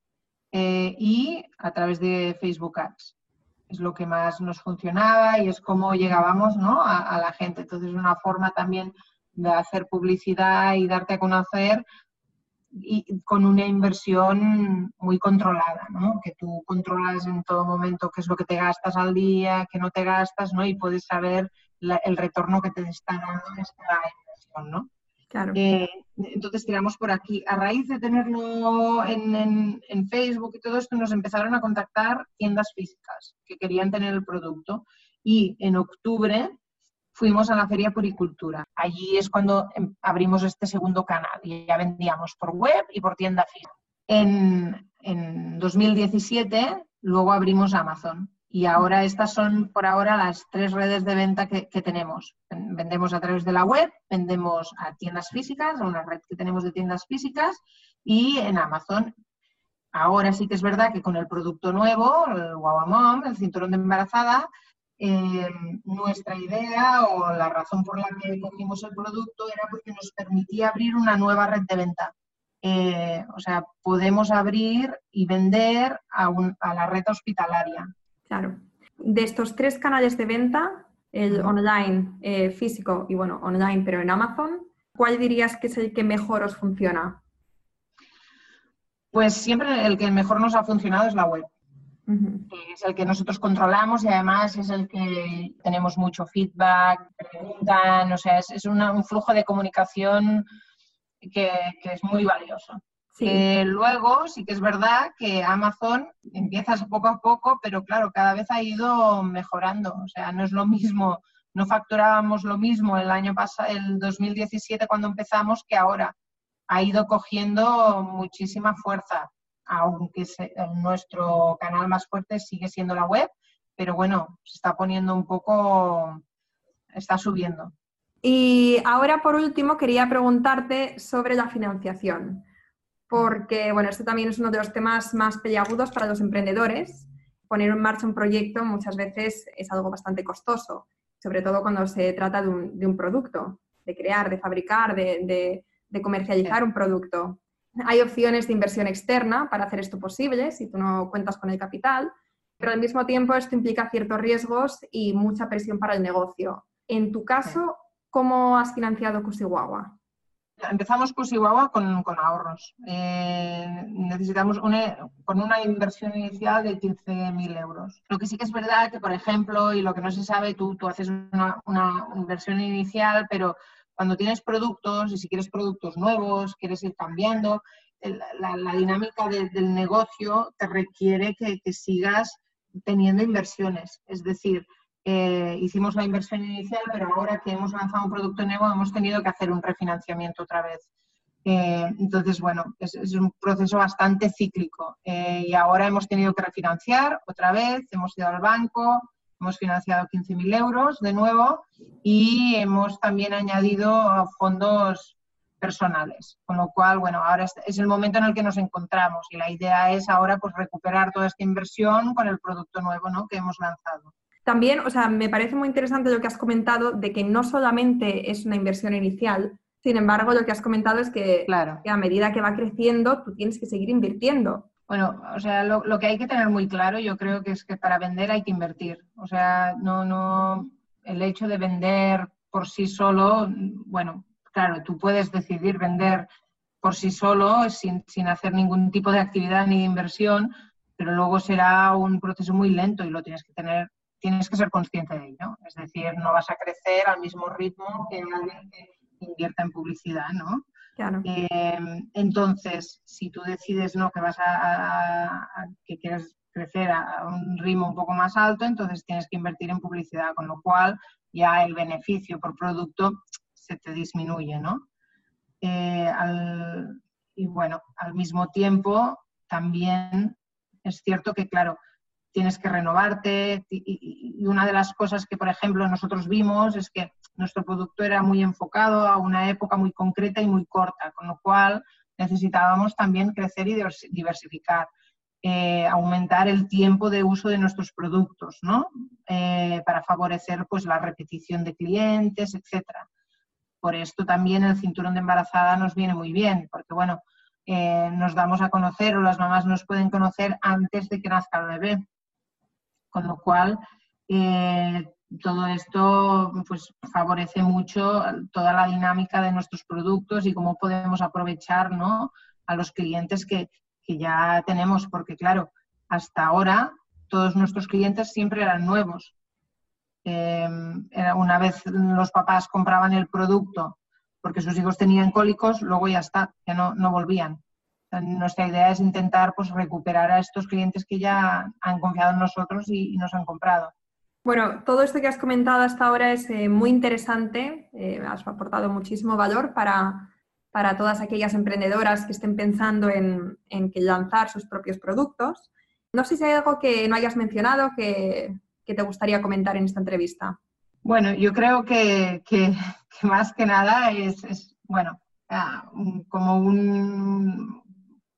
eh, 0.52 0.94
y 0.96 1.44
a 1.58 1.72
través 1.72 1.98
de 1.98 2.36
Facebook 2.40 2.78
Ads 2.78 3.17
es 3.68 3.80
lo 3.80 3.94
que 3.94 4.06
más 4.06 4.40
nos 4.40 4.60
funcionaba 4.60 5.38
y 5.38 5.48
es 5.48 5.60
como 5.60 5.94
llegábamos 5.94 6.56
¿no? 6.56 6.82
a, 6.82 7.18
la 7.18 7.32
gente. 7.32 7.62
Entonces, 7.62 7.90
es 7.90 7.94
una 7.94 8.16
forma 8.16 8.50
también 8.50 8.94
de 9.32 9.50
hacer 9.50 9.86
publicidad 9.88 10.74
y 10.74 10.86
darte 10.86 11.14
a 11.14 11.18
conocer 11.18 11.84
y 12.70 13.20
con 13.22 13.46
una 13.46 13.64
inversión 13.66 14.92
muy 14.98 15.18
controlada, 15.18 15.86
¿no? 15.88 16.20
que 16.22 16.34
tú 16.38 16.62
controlas 16.66 17.26
en 17.26 17.42
todo 17.42 17.64
momento 17.64 18.10
qué 18.14 18.20
es 18.20 18.28
lo 18.28 18.36
que 18.36 18.44
te 18.44 18.56
gastas 18.56 18.96
al 18.96 19.14
día, 19.14 19.66
qué 19.72 19.78
no 19.78 19.90
te 19.90 20.04
gastas, 20.04 20.52
¿no? 20.52 20.64
y 20.66 20.74
puedes 20.74 21.06
saber 21.06 21.50
el 21.80 22.16
retorno 22.16 22.60
que 22.60 22.70
te 22.70 22.82
está 22.82 23.14
dando 23.14 23.44
esta 23.58 23.84
inversión. 24.62 24.90
Eh, 25.54 25.88
entonces 26.16 26.64
tiramos 26.64 26.96
por 26.96 27.10
aquí. 27.10 27.44
A 27.46 27.56
raíz 27.56 27.86
de 27.88 27.98
tenerlo 27.98 29.04
en, 29.04 30.08
Facebook 30.08 30.52
y 30.54 30.60
todo 30.60 30.78
esto, 30.78 30.96
nos 30.96 31.12
empezaron 31.12 31.54
a 31.54 31.60
contactar 31.60 32.26
tiendas 32.36 32.72
físicas 32.74 33.34
que 33.44 33.56
querían 33.56 33.90
tener 33.90 34.14
el 34.14 34.24
producto. 34.24 34.86
Y 35.22 35.56
en 35.58 35.76
octubre 35.76 36.50
fuimos 37.12 37.50
a 37.50 37.56
la 37.56 37.68
Feria 37.68 37.90
Puricultura. 37.90 38.64
Allí 38.74 39.18
es 39.18 39.28
cuando 39.28 39.68
em, 39.74 39.94
abrimos 40.02 40.42
este 40.44 40.66
segundo 40.66 41.04
canal 41.04 41.40
y 41.42 41.66
ya 41.66 41.76
vendíamos 41.76 42.34
por 42.38 42.50
web 42.50 42.86
y 42.92 43.00
por 43.00 43.16
tienda 43.16 43.44
física. 43.52 43.72
En, 44.06 44.90
en 45.00 45.58
2017 45.58 46.84
luego 47.02 47.32
abrimos 47.32 47.74
Amazon 47.74 48.30
y 48.50 48.64
ahora 48.64 49.04
estas 49.04 49.34
son 49.34 49.70
por 49.72 49.84
ahora 49.84 50.16
las 50.16 50.46
tres 50.50 50.72
redes 50.72 51.04
de 51.04 51.14
venta 51.14 51.46
que, 51.48 51.82
tenemos. 51.82 52.34
Vendemos 52.50 53.12
a 53.12 53.20
través 53.20 53.44
de 53.44 53.52
la 53.52 53.64
web, 53.64 53.92
vendemos 54.08 54.72
a 54.78 54.94
tiendas 54.96 55.28
físicas, 55.28 55.80
a 55.80 55.84
una 55.84 56.02
red 56.02 56.20
que 56.28 56.36
tenemos 56.36 56.64
de 56.64 56.72
tiendas 56.72 57.04
físicas 57.06 57.58
y 58.04 58.38
en 58.38 58.56
Amazon. 58.56 59.14
Ahora 59.92 60.32
sí 60.32 60.48
que 60.48 60.54
es 60.54 60.62
verdad 60.62 60.92
que 60.92 61.02
con 61.02 61.16
el 61.16 61.28
producto 61.28 61.72
nuevo, 61.72 62.26
el 62.26 62.56
Mom, 62.56 63.22
el 63.26 63.36
cinturón 63.36 63.70
de 63.70 63.76
embarazada, 63.76 64.48
eh, 64.98 65.48
nuestra 65.84 66.34
idea 66.34 67.04
o 67.04 67.30
la 67.32 67.50
razón 67.50 67.84
por 67.84 67.98
la 67.98 68.08
que 68.20 68.40
cogimos 68.40 68.82
el 68.82 68.94
producto 68.94 69.46
era 69.52 69.68
porque 69.70 69.92
nos 69.92 70.10
permitía 70.16 70.70
abrir 70.70 70.96
una 70.96 71.16
nueva 71.16 71.46
red 71.46 71.62
de 71.68 71.76
venta. 71.76 72.14
Eh, 72.62 73.24
o 73.36 73.40
sea, 73.40 73.64
podemos 73.82 74.30
abrir 74.30 74.98
y 75.12 75.26
vender 75.26 76.00
a, 76.10 76.30
a 76.60 76.74
la 76.74 76.86
red 76.86 77.04
hospitalaria. 77.08 77.86
Claro. 78.28 78.58
De 78.98 79.22
estos 79.22 79.56
tres 79.56 79.78
canales 79.78 80.16
de 80.16 80.26
venta, 80.26 80.86
el 81.12 81.40
online 81.40 82.18
eh, 82.20 82.50
físico 82.50 83.06
y 83.08 83.14
bueno, 83.14 83.40
online 83.42 83.82
pero 83.84 84.00
en 84.00 84.10
Amazon, 84.10 84.68
¿cuál 84.96 85.18
dirías 85.18 85.56
que 85.56 85.68
es 85.68 85.78
el 85.78 85.92
que 85.92 86.04
mejor 86.04 86.42
os 86.42 86.56
funciona? 86.56 87.22
Pues 89.10 89.34
siempre 89.34 89.86
el 89.86 89.96
que 89.96 90.10
mejor 90.10 90.40
nos 90.40 90.54
ha 90.54 90.64
funcionado 90.64 91.08
es 91.08 91.14
la 91.14 91.24
web. 91.24 91.44
Es 92.72 92.82
el 92.84 92.94
que 92.94 93.04
nosotros 93.04 93.38
controlamos 93.38 94.02
y 94.02 94.08
además 94.08 94.56
es 94.56 94.70
el 94.70 94.88
que 94.88 95.54
tenemos 95.62 95.98
mucho 95.98 96.24
feedback, 96.24 97.06
preguntan, 97.16 98.10
o 98.10 98.16
sea, 98.16 98.38
es, 98.38 98.64
un 98.64 99.04
flujo 99.04 99.34
de 99.34 99.44
comunicación 99.44 100.46
que, 101.20 101.50
es 101.82 102.02
muy 102.02 102.24
valioso. 102.24 102.80
Luego 103.20 104.28
sí 104.28 104.44
que 104.44 104.52
es 104.52 104.60
verdad 104.60 105.12
que 105.18 105.42
Amazon 105.42 106.08
empieza 106.32 106.76
poco 106.86 107.08
a 107.08 107.18
poco, 107.18 107.58
pero 107.62 107.82
claro, 107.84 108.10
cada 108.12 108.34
vez 108.34 108.46
ha 108.50 108.62
ido 108.62 109.22
mejorando. 109.22 109.94
O 110.04 110.08
sea, 110.08 110.32
no 110.32 110.44
es 110.44 110.52
lo 110.52 110.66
mismo, 110.66 111.20
no 111.54 111.66
facturábamos 111.66 112.44
lo 112.44 112.58
mismo 112.58 112.96
el 112.96 113.10
año 113.10 113.34
pasado, 113.34 113.68
el 113.70 113.98
2017 113.98 114.86
cuando 114.86 115.08
empezamos 115.08 115.64
que 115.66 115.76
ahora. 115.76 116.16
Ha 116.70 116.82
ido 116.82 117.06
cogiendo 117.06 118.02
muchísima 118.02 118.74
fuerza 118.76 119.30
aunque 119.68 120.24
nuestro 120.74 121.56
canal 121.60 121.88
más 121.88 122.06
fuerte 122.08 122.40
sigue 122.40 122.68
siendo 122.68 122.94
la 122.94 123.04
web, 123.04 123.30
pero 123.76 123.94
bueno, 123.94 124.38
se 124.42 124.56
está 124.56 124.74
poniendo 124.74 125.14
un 125.14 125.26
poco, 125.26 126.20
está 126.88 127.18
subiendo. 127.18 127.72
Y 128.20 128.82
ahora, 128.84 129.22
por 129.22 129.36
último, 129.36 129.76
quería 129.76 130.08
preguntarte 130.08 130.98
sobre 130.98 131.36
la 131.36 131.48
financiación, 131.48 132.44
porque, 133.08 133.72
bueno, 133.72 133.88
este 133.88 134.04
también 134.04 134.28
es 134.28 134.38
uno 134.38 134.50
de 134.50 134.58
los 134.58 134.72
temas 134.72 135.14
más 135.14 135.38
peliagudos 135.38 135.90
para 135.90 136.06
los 136.06 136.20
emprendedores. 136.20 137.08
Poner 137.46 137.70
en 137.70 137.80
marcha 137.80 138.06
un 138.06 138.14
proyecto 138.14 138.64
muchas 138.64 138.96
veces 138.96 139.46
es 139.56 139.70
algo 139.72 139.90
bastante 139.90 140.22
costoso, 140.22 140.88
sobre 141.18 141.42
todo 141.42 141.62
cuando 141.62 141.86
se 141.86 142.12
trata 142.12 142.42
de 142.42 142.48
un, 142.48 142.96
producto, 142.96 143.60
de 143.84 143.96
crear, 143.96 144.28
de 144.28 144.38
fabricar, 144.38 144.94
de 144.94 145.64
comercializar 146.02 146.62
un 146.62 146.74
producto. 146.74 147.40
Hay 147.86 148.00
opciones 148.00 148.46
de 148.46 148.52
inversión 148.52 148.86
externa 148.86 149.48
para 149.48 149.64
hacer 149.64 149.80
esto 149.80 149.98
posible 149.98 150.50
si 150.50 150.70
tú 150.70 150.78
no 150.78 151.10
cuentas 151.10 151.38
con 151.38 151.50
el 151.50 151.58
capital, 151.58 152.12
pero 152.58 152.72
al 152.72 152.80
mismo 152.80 153.06
tiempo 153.06 153.34
esto 153.34 153.54
implica 153.54 153.88
ciertos 153.88 154.20
riesgos 154.20 154.78
y 154.90 155.12
mucha 155.12 155.48
presión 155.48 155.78
para 155.78 155.94
el 155.94 156.02
negocio. 156.02 156.66
En 156.88 157.12
tu 157.12 157.24
caso, 157.24 157.76
¿cómo 158.10 158.58
has 158.58 158.74
financiado 158.74 159.22
Cusihuahua? 159.22 159.97
Empezamos 160.70 161.12
Cusihuahua 161.12 161.70
con, 161.70 162.02
con 162.02 162.18
ahorros. 162.18 162.74
Eh, 162.86 163.84
necesitamos 163.88 164.58
con 164.58 165.40
una 165.40 165.62
inversión 165.62 166.16
inicial 166.16 166.64
de 166.64 166.78
15.000 166.78 167.60
euros. 167.60 168.02
Lo 168.08 168.18
que 168.18 168.26
sí 168.26 168.36
que 168.36 168.44
es 168.44 168.52
verdad 168.52 168.90
que, 168.90 169.00
por 169.00 169.12
ejemplo, 169.12 169.72
y 169.72 169.82
lo 169.82 169.94
que 169.94 170.00
no 170.00 170.10
se 170.10 170.24
sabe, 170.24 170.54
tú, 170.54 170.76
tú 170.76 170.88
haces 170.88 171.08
una, 171.08 171.60
una 171.66 172.08
inversión 172.16 172.60
inicial, 172.60 173.26
pero 173.30 173.56
cuando 173.94 174.16
tienes 174.16 174.40
productos 174.40 175.12
y 175.12 175.18
si 175.18 175.28
quieres 175.28 175.50
productos 175.50 175.96
nuevos, 175.96 176.54
quieres 176.56 176.82
ir 176.84 176.94
cambiando, 176.94 177.62
la, 178.00 178.76
dinámica 178.76 179.28
del 179.28 179.74
negocio 179.74 180.54
te 180.56 180.66
requiere 180.66 181.34
que, 181.34 181.72
sigas 181.72 182.38
teniendo 182.84 183.22
inversiones. 183.22 184.00
Es 184.06 184.22
decir, 184.22 184.66
eh, 185.10 185.56
hicimos 185.62 185.94
la 185.94 186.04
inversión 186.04 186.44
inicial, 186.44 186.82
pero 186.92 187.08
ahora 187.14 187.40
que 187.42 187.52
hemos 187.52 187.72
lanzado 187.72 188.04
un 188.04 188.10
producto 188.10 188.44
nuevo 188.44 188.70
hemos 188.70 188.92
tenido 188.92 189.22
que 189.22 189.30
hacer 189.30 189.50
un 189.50 189.62
refinanciamiento 189.62 190.42
otra 190.42 190.60
vez. 190.60 190.86
Eh, 191.46 191.86
entonces, 191.98 192.38
bueno, 192.40 192.74
es, 192.78 192.94
un 193.14 193.32
proceso 193.40 193.78
bastante 193.78 194.28
cíclico. 194.28 194.98
Eh, 195.02 195.44
y 195.46 195.54
ahora 195.54 195.86
hemos 195.86 196.06
tenido 196.06 196.34
que 196.34 196.42
refinanciar 196.42 197.22
otra 197.26 197.52
vez, 197.52 197.86
hemos 197.90 198.18
ido 198.18 198.28
al 198.28 198.40
banco, 198.40 199.00
Hemos 199.40 199.56
financiado 199.56 200.08
15.000 200.12 200.56
euros 200.56 200.98
de 200.98 201.12
nuevo 201.12 201.64
y 202.02 202.56
hemos 202.56 202.98
también 202.98 203.32
añadido 203.32 204.26
fondos 204.36 205.16
personales. 205.60 206.38
Con 206.44 206.56
lo 206.56 206.70
cual, 206.74 206.98
bueno, 206.98 207.22
ahora 207.22 207.44
es 207.44 207.78
el 207.78 207.86
momento 207.86 208.18
en 208.18 208.24
el 208.24 208.34
que 208.34 208.42
nos 208.42 208.56
encontramos 208.56 209.28
y 209.30 209.36
la 209.36 209.48
idea 209.48 209.92
es 209.92 210.08
ahora 210.08 210.38
pues 210.38 210.54
recuperar 210.56 211.12
toda 211.12 211.28
esta 211.28 211.44
inversión 211.44 212.14
con 212.14 212.26
el 212.26 212.40
producto 212.40 212.80
nuevo 212.80 213.10
¿no? 213.10 213.28
que 213.28 213.36
hemos 213.36 213.56
lanzado. 213.60 214.12
También, 214.48 214.80
o 214.80 214.88
sea, 214.88 215.10
me 215.10 215.28
parece 215.28 215.54
muy 215.54 215.68
interesante 215.68 216.08
lo 216.08 216.22
que 216.22 216.26
has 216.26 216.38
comentado 216.38 216.92
de 216.92 217.12
que 217.12 217.22
no 217.22 217.44
solamente 217.44 218.30
es 218.30 218.46
una 218.46 218.56
inversión 218.56 218.94
inicial, 218.94 219.58
sin 219.82 219.98
embargo, 219.98 220.32
lo 220.32 220.46
que 220.46 220.52
has 220.52 220.62
comentado 220.62 221.00
es 221.00 221.10
que, 221.10 221.44
claro. 221.44 221.82
que 221.84 221.90
a 221.90 221.98
medida 221.98 222.32
que 222.32 222.40
va 222.40 222.56
creciendo, 222.56 223.22
tú 223.24 223.34
tienes 223.34 223.58
que 223.60 223.66
seguir 223.66 223.90
invirtiendo. 223.90 224.70
Bueno, 224.86 225.20
o 225.36 225.38
sea, 225.38 225.64
lo, 225.64 225.98
que 225.98 226.06
hay 226.06 226.16
que 226.16 226.26
tener 226.26 226.48
muy 226.48 226.66
claro, 226.66 226.98
yo 226.98 227.18
creo 227.18 227.42
que 227.42 227.50
es 227.50 227.62
que 227.62 227.76
para 227.76 227.98
vender 227.98 228.30
hay 228.30 228.42
que 228.42 228.50
invertir. 228.50 229.04
O 229.16 229.26
sea, 229.26 229.74
no, 229.82 230.06
no, 230.06 230.70
el 231.04 231.20
hecho 231.20 231.46
de 231.46 231.58
vender 231.58 232.26
por 232.50 232.66
sí 232.66 232.86
solo, 232.86 233.50
bueno, 233.84 234.24
claro, 234.54 234.82
tú 234.82 234.96
puedes 234.96 235.30
decidir 235.30 235.76
vender 235.76 236.26
por 236.80 236.94
sí 236.94 237.10
solo 237.10 237.68
sin, 237.68 238.02
sin 238.06 238.28
hacer 238.28 238.54
ningún 238.54 238.90
tipo 238.90 239.12
de 239.12 239.20
actividad 239.20 239.66
ni 239.66 239.80
de 239.80 239.84
inversión, 239.84 240.54
pero 240.96 241.12
luego 241.12 241.38
será 241.38 241.94
un 241.94 242.18
proceso 242.18 242.54
muy 242.54 242.70
lento 242.70 243.04
y 243.04 243.10
lo 243.10 243.22
tienes 243.22 243.42
que 243.42 243.52
tener, 243.52 243.90
tienes 244.20 244.48
que 244.48 244.56
ser 244.56 244.70
consciente 244.70 245.18
de 245.18 245.28
ello. 245.28 245.56
Es 245.66 245.74
decir, 245.74 246.12
no 246.18 246.32
vas 246.32 246.50
a 246.50 246.56
crecer 246.56 247.08
al 247.08 247.20
mismo 247.20 247.48
ritmo 247.48 248.06
que 248.10 248.18
alguien 248.18 248.70
que 248.70 249.26
invierta 249.26 249.62
en 249.62 249.70
publicidad, 249.70 250.28
¿no? 250.32 250.64
Em, 250.98 252.10
entonces, 252.14 253.00
si 253.04 253.30
tú 253.30 253.40
decides 253.42 253.94
no 253.94 254.10
que 254.10 254.20
vas 254.20 254.36
a, 254.40 255.48
que 255.84 255.96
quieres 255.96 256.36
crecer 256.50 256.90
a, 256.90 257.24
un 257.26 257.56
ritmo 257.58 257.88
un 257.88 257.94
poco 257.94 258.12
más 258.12 258.36
alto, 258.36 258.64
entonces 258.64 259.04
tienes 259.06 259.28
que 259.30 259.36
invertir 259.36 259.70
en 259.70 259.78
publicidad, 259.78 260.34
con 260.34 260.48
lo 260.48 260.60
cual 260.60 260.98
ya 261.32 261.62
el 261.64 261.74
beneficio 261.74 262.40
por 262.40 262.56
producto 262.56 263.12
se 263.54 263.76
te 263.76 263.92
disminuye, 263.92 264.58
¿no? 264.58 264.88
Eh, 265.60 266.12
y 267.36 267.46
bueno, 267.46 267.80
al 267.96 268.14
mismo 268.14 268.48
tiempo 268.48 269.16
también 269.46 270.36
es 270.82 271.00
cierto 271.04 271.32
que, 271.32 271.48
claro, 271.48 271.78
tienes 272.38 272.60
que 272.60 272.68
renovarte 272.68 273.66
y, 273.68 274.46
una 274.46 274.64
de 274.64 274.72
las 274.72 274.94
cosas 274.94 275.26
que, 275.26 275.36
por 275.36 275.48
ejemplo, 275.48 275.88
nosotros 275.88 276.28
vimos 276.28 276.76
es 276.76 276.88
que 276.88 277.10
nuestro 277.34 277.64
producto 277.64 278.04
era 278.04 278.22
muy 278.22 278.44
enfocado 278.44 279.08
a 279.08 279.16
una 279.16 279.50
época 279.50 279.76
muy 279.76 279.90
concreta 279.90 280.40
y 280.40 280.46
muy 280.46 280.64
corta, 280.66 281.10
con 281.16 281.26
lo 281.26 281.40
cual 281.42 281.82
necesitábamos 282.16 282.94
también 282.94 283.32
crecer 283.32 283.66
y 283.66 283.82
diversificar, 284.12 284.88
eh, 285.42 285.84
aumentar 285.88 286.46
el 286.46 286.68
tiempo 286.68 287.10
de 287.10 287.24
uso 287.24 287.48
de 287.48 287.58
nuestros 287.58 287.92
productos, 287.92 288.58
¿no? 288.62 288.86
Eh, 289.28 289.82
para 289.84 290.04
favorecer 290.04 290.64
pues, 290.70 290.84
la 290.84 291.00
repetición 291.00 291.64
de 291.64 291.74
clientes, 291.74 292.54
etc. 292.54 292.84
Por 293.80 293.96
esto 293.96 294.24
también 294.24 294.62
el 294.62 294.76
cinturón 294.76 295.14
de 295.14 295.20
embarazada 295.20 295.76
nos 295.76 295.96
viene 295.96 296.14
muy 296.14 296.32
bien, 296.32 296.68
porque 296.70 296.94
bueno, 296.94 297.20
eh, 297.66 298.10
nos 298.12 298.36
damos 298.36 298.62
a 298.62 298.70
conocer 298.70 299.16
o 299.16 299.22
las 299.22 299.40
mamás 299.40 299.66
nos 299.66 299.84
pueden 299.84 300.08
conocer 300.08 300.56
antes 300.62 301.08
de 301.08 301.20
que 301.20 301.28
nazca 301.28 301.58
el 301.58 301.66
bebé. 301.66 302.06
Con 303.10 303.26
lo 303.26 303.38
cual, 303.38 303.78
eh, 304.28 305.04
todo 305.42 305.66
esto 305.66 306.52
pues, 306.66 306.94
favorece 307.12 307.62
mucho 307.62 308.22
toda 308.52 308.72
la 308.72 308.86
dinámica 308.86 309.42
de 309.42 309.52
nuestros 309.52 309.84
productos 309.84 310.46
y 310.46 310.54
cómo 310.54 310.76
podemos 310.76 311.20
aprovechar 311.20 311.90
a 312.66 312.74
los 312.74 312.92
clientes 312.92 313.44
que, 313.46 313.70
ya 314.10 314.62
tenemos, 314.66 315.06
porque 315.06 315.36
claro, 315.36 315.70
hasta 316.08 316.46
ahora 316.46 316.94
todos 317.28 317.54
nuestros 317.56 317.86
clientes 317.86 318.32
siempre 318.32 318.62
eran 318.62 318.86
nuevos. 318.86 319.34
Em, 320.24 321.06
una 321.36 321.58
vez 321.58 321.82
los 321.84 322.30
papás 322.30 322.68
compraban 322.68 323.12
el 323.12 323.28
producto 323.28 323.98
porque 324.40 324.62
sus 324.62 324.78
hijos 324.78 324.96
tenían 324.96 325.30
cólicos, 325.30 325.82
luego 325.82 326.08
ya 326.08 326.20
está, 326.20 326.54
ya 326.66 326.72
no, 326.72 326.94
no 326.94 327.10
volvían. 327.10 327.62
Nuestra 328.10 328.66
idea 328.66 328.90
es 328.90 329.00
intentar 329.00 329.52
pues, 329.54 329.70
recuperar 329.70 330.30
a 330.30 330.38
estos 330.38 330.66
clientes 330.66 331.04
que 331.04 331.18
ya 331.18 331.70
han 331.80 332.00
confiado 332.00 332.32
en 332.32 332.38
nosotros 332.38 332.84
y, 332.88 333.16
nos 333.16 333.34
han 333.34 333.44
comprado. 333.44 333.92
Bueno, 334.44 334.82
todo 334.84 335.02
esto 335.02 335.20
que 335.20 335.28
has 335.28 335.36
comentado 335.36 335.82
hasta 335.82 336.06
ahora 336.06 336.32
es 336.32 336.48
eh, 336.48 336.68
muy 336.68 336.88
interesante, 336.88 337.90
eh, 337.92 338.22
has 338.26 338.46
aportado 338.46 338.88
muchísimo 338.88 339.36
valor 339.36 339.74
para, 339.74 340.30
para, 340.70 340.96
todas 340.96 341.20
aquellas 341.20 341.52
emprendedoras 341.52 342.24
que 342.24 342.32
estén 342.32 342.56
pensando 342.56 343.10
en, 343.10 343.58
en, 343.68 343.92
lanzar 343.94 344.48
sus 344.48 344.64
propios 344.64 344.98
productos. 344.98 345.70
No 346.14 346.24
sé 346.24 346.38
si 346.38 346.44
hay 346.44 346.52
algo 346.52 346.78
que 346.78 347.06
no 347.08 347.16
hayas 347.16 347.36
mencionado 347.36 347.90
que, 347.94 348.58
que 348.86 348.94
te 348.94 349.02
gustaría 349.02 349.42
comentar 349.42 349.76
en 349.76 349.84
esta 349.84 350.00
entrevista. 350.00 350.58
Bueno, 351.02 351.34
yo 351.34 351.52
creo 351.52 351.84
que, 351.84 352.42
que, 352.46 352.74
más 353.22 353.52
que 353.52 353.66
nada 353.66 354.10
es, 354.12 354.42
es 354.44 354.74
bueno, 354.84 355.20
ah, 355.50 355.90
como 356.28 356.58
un, 356.58 357.82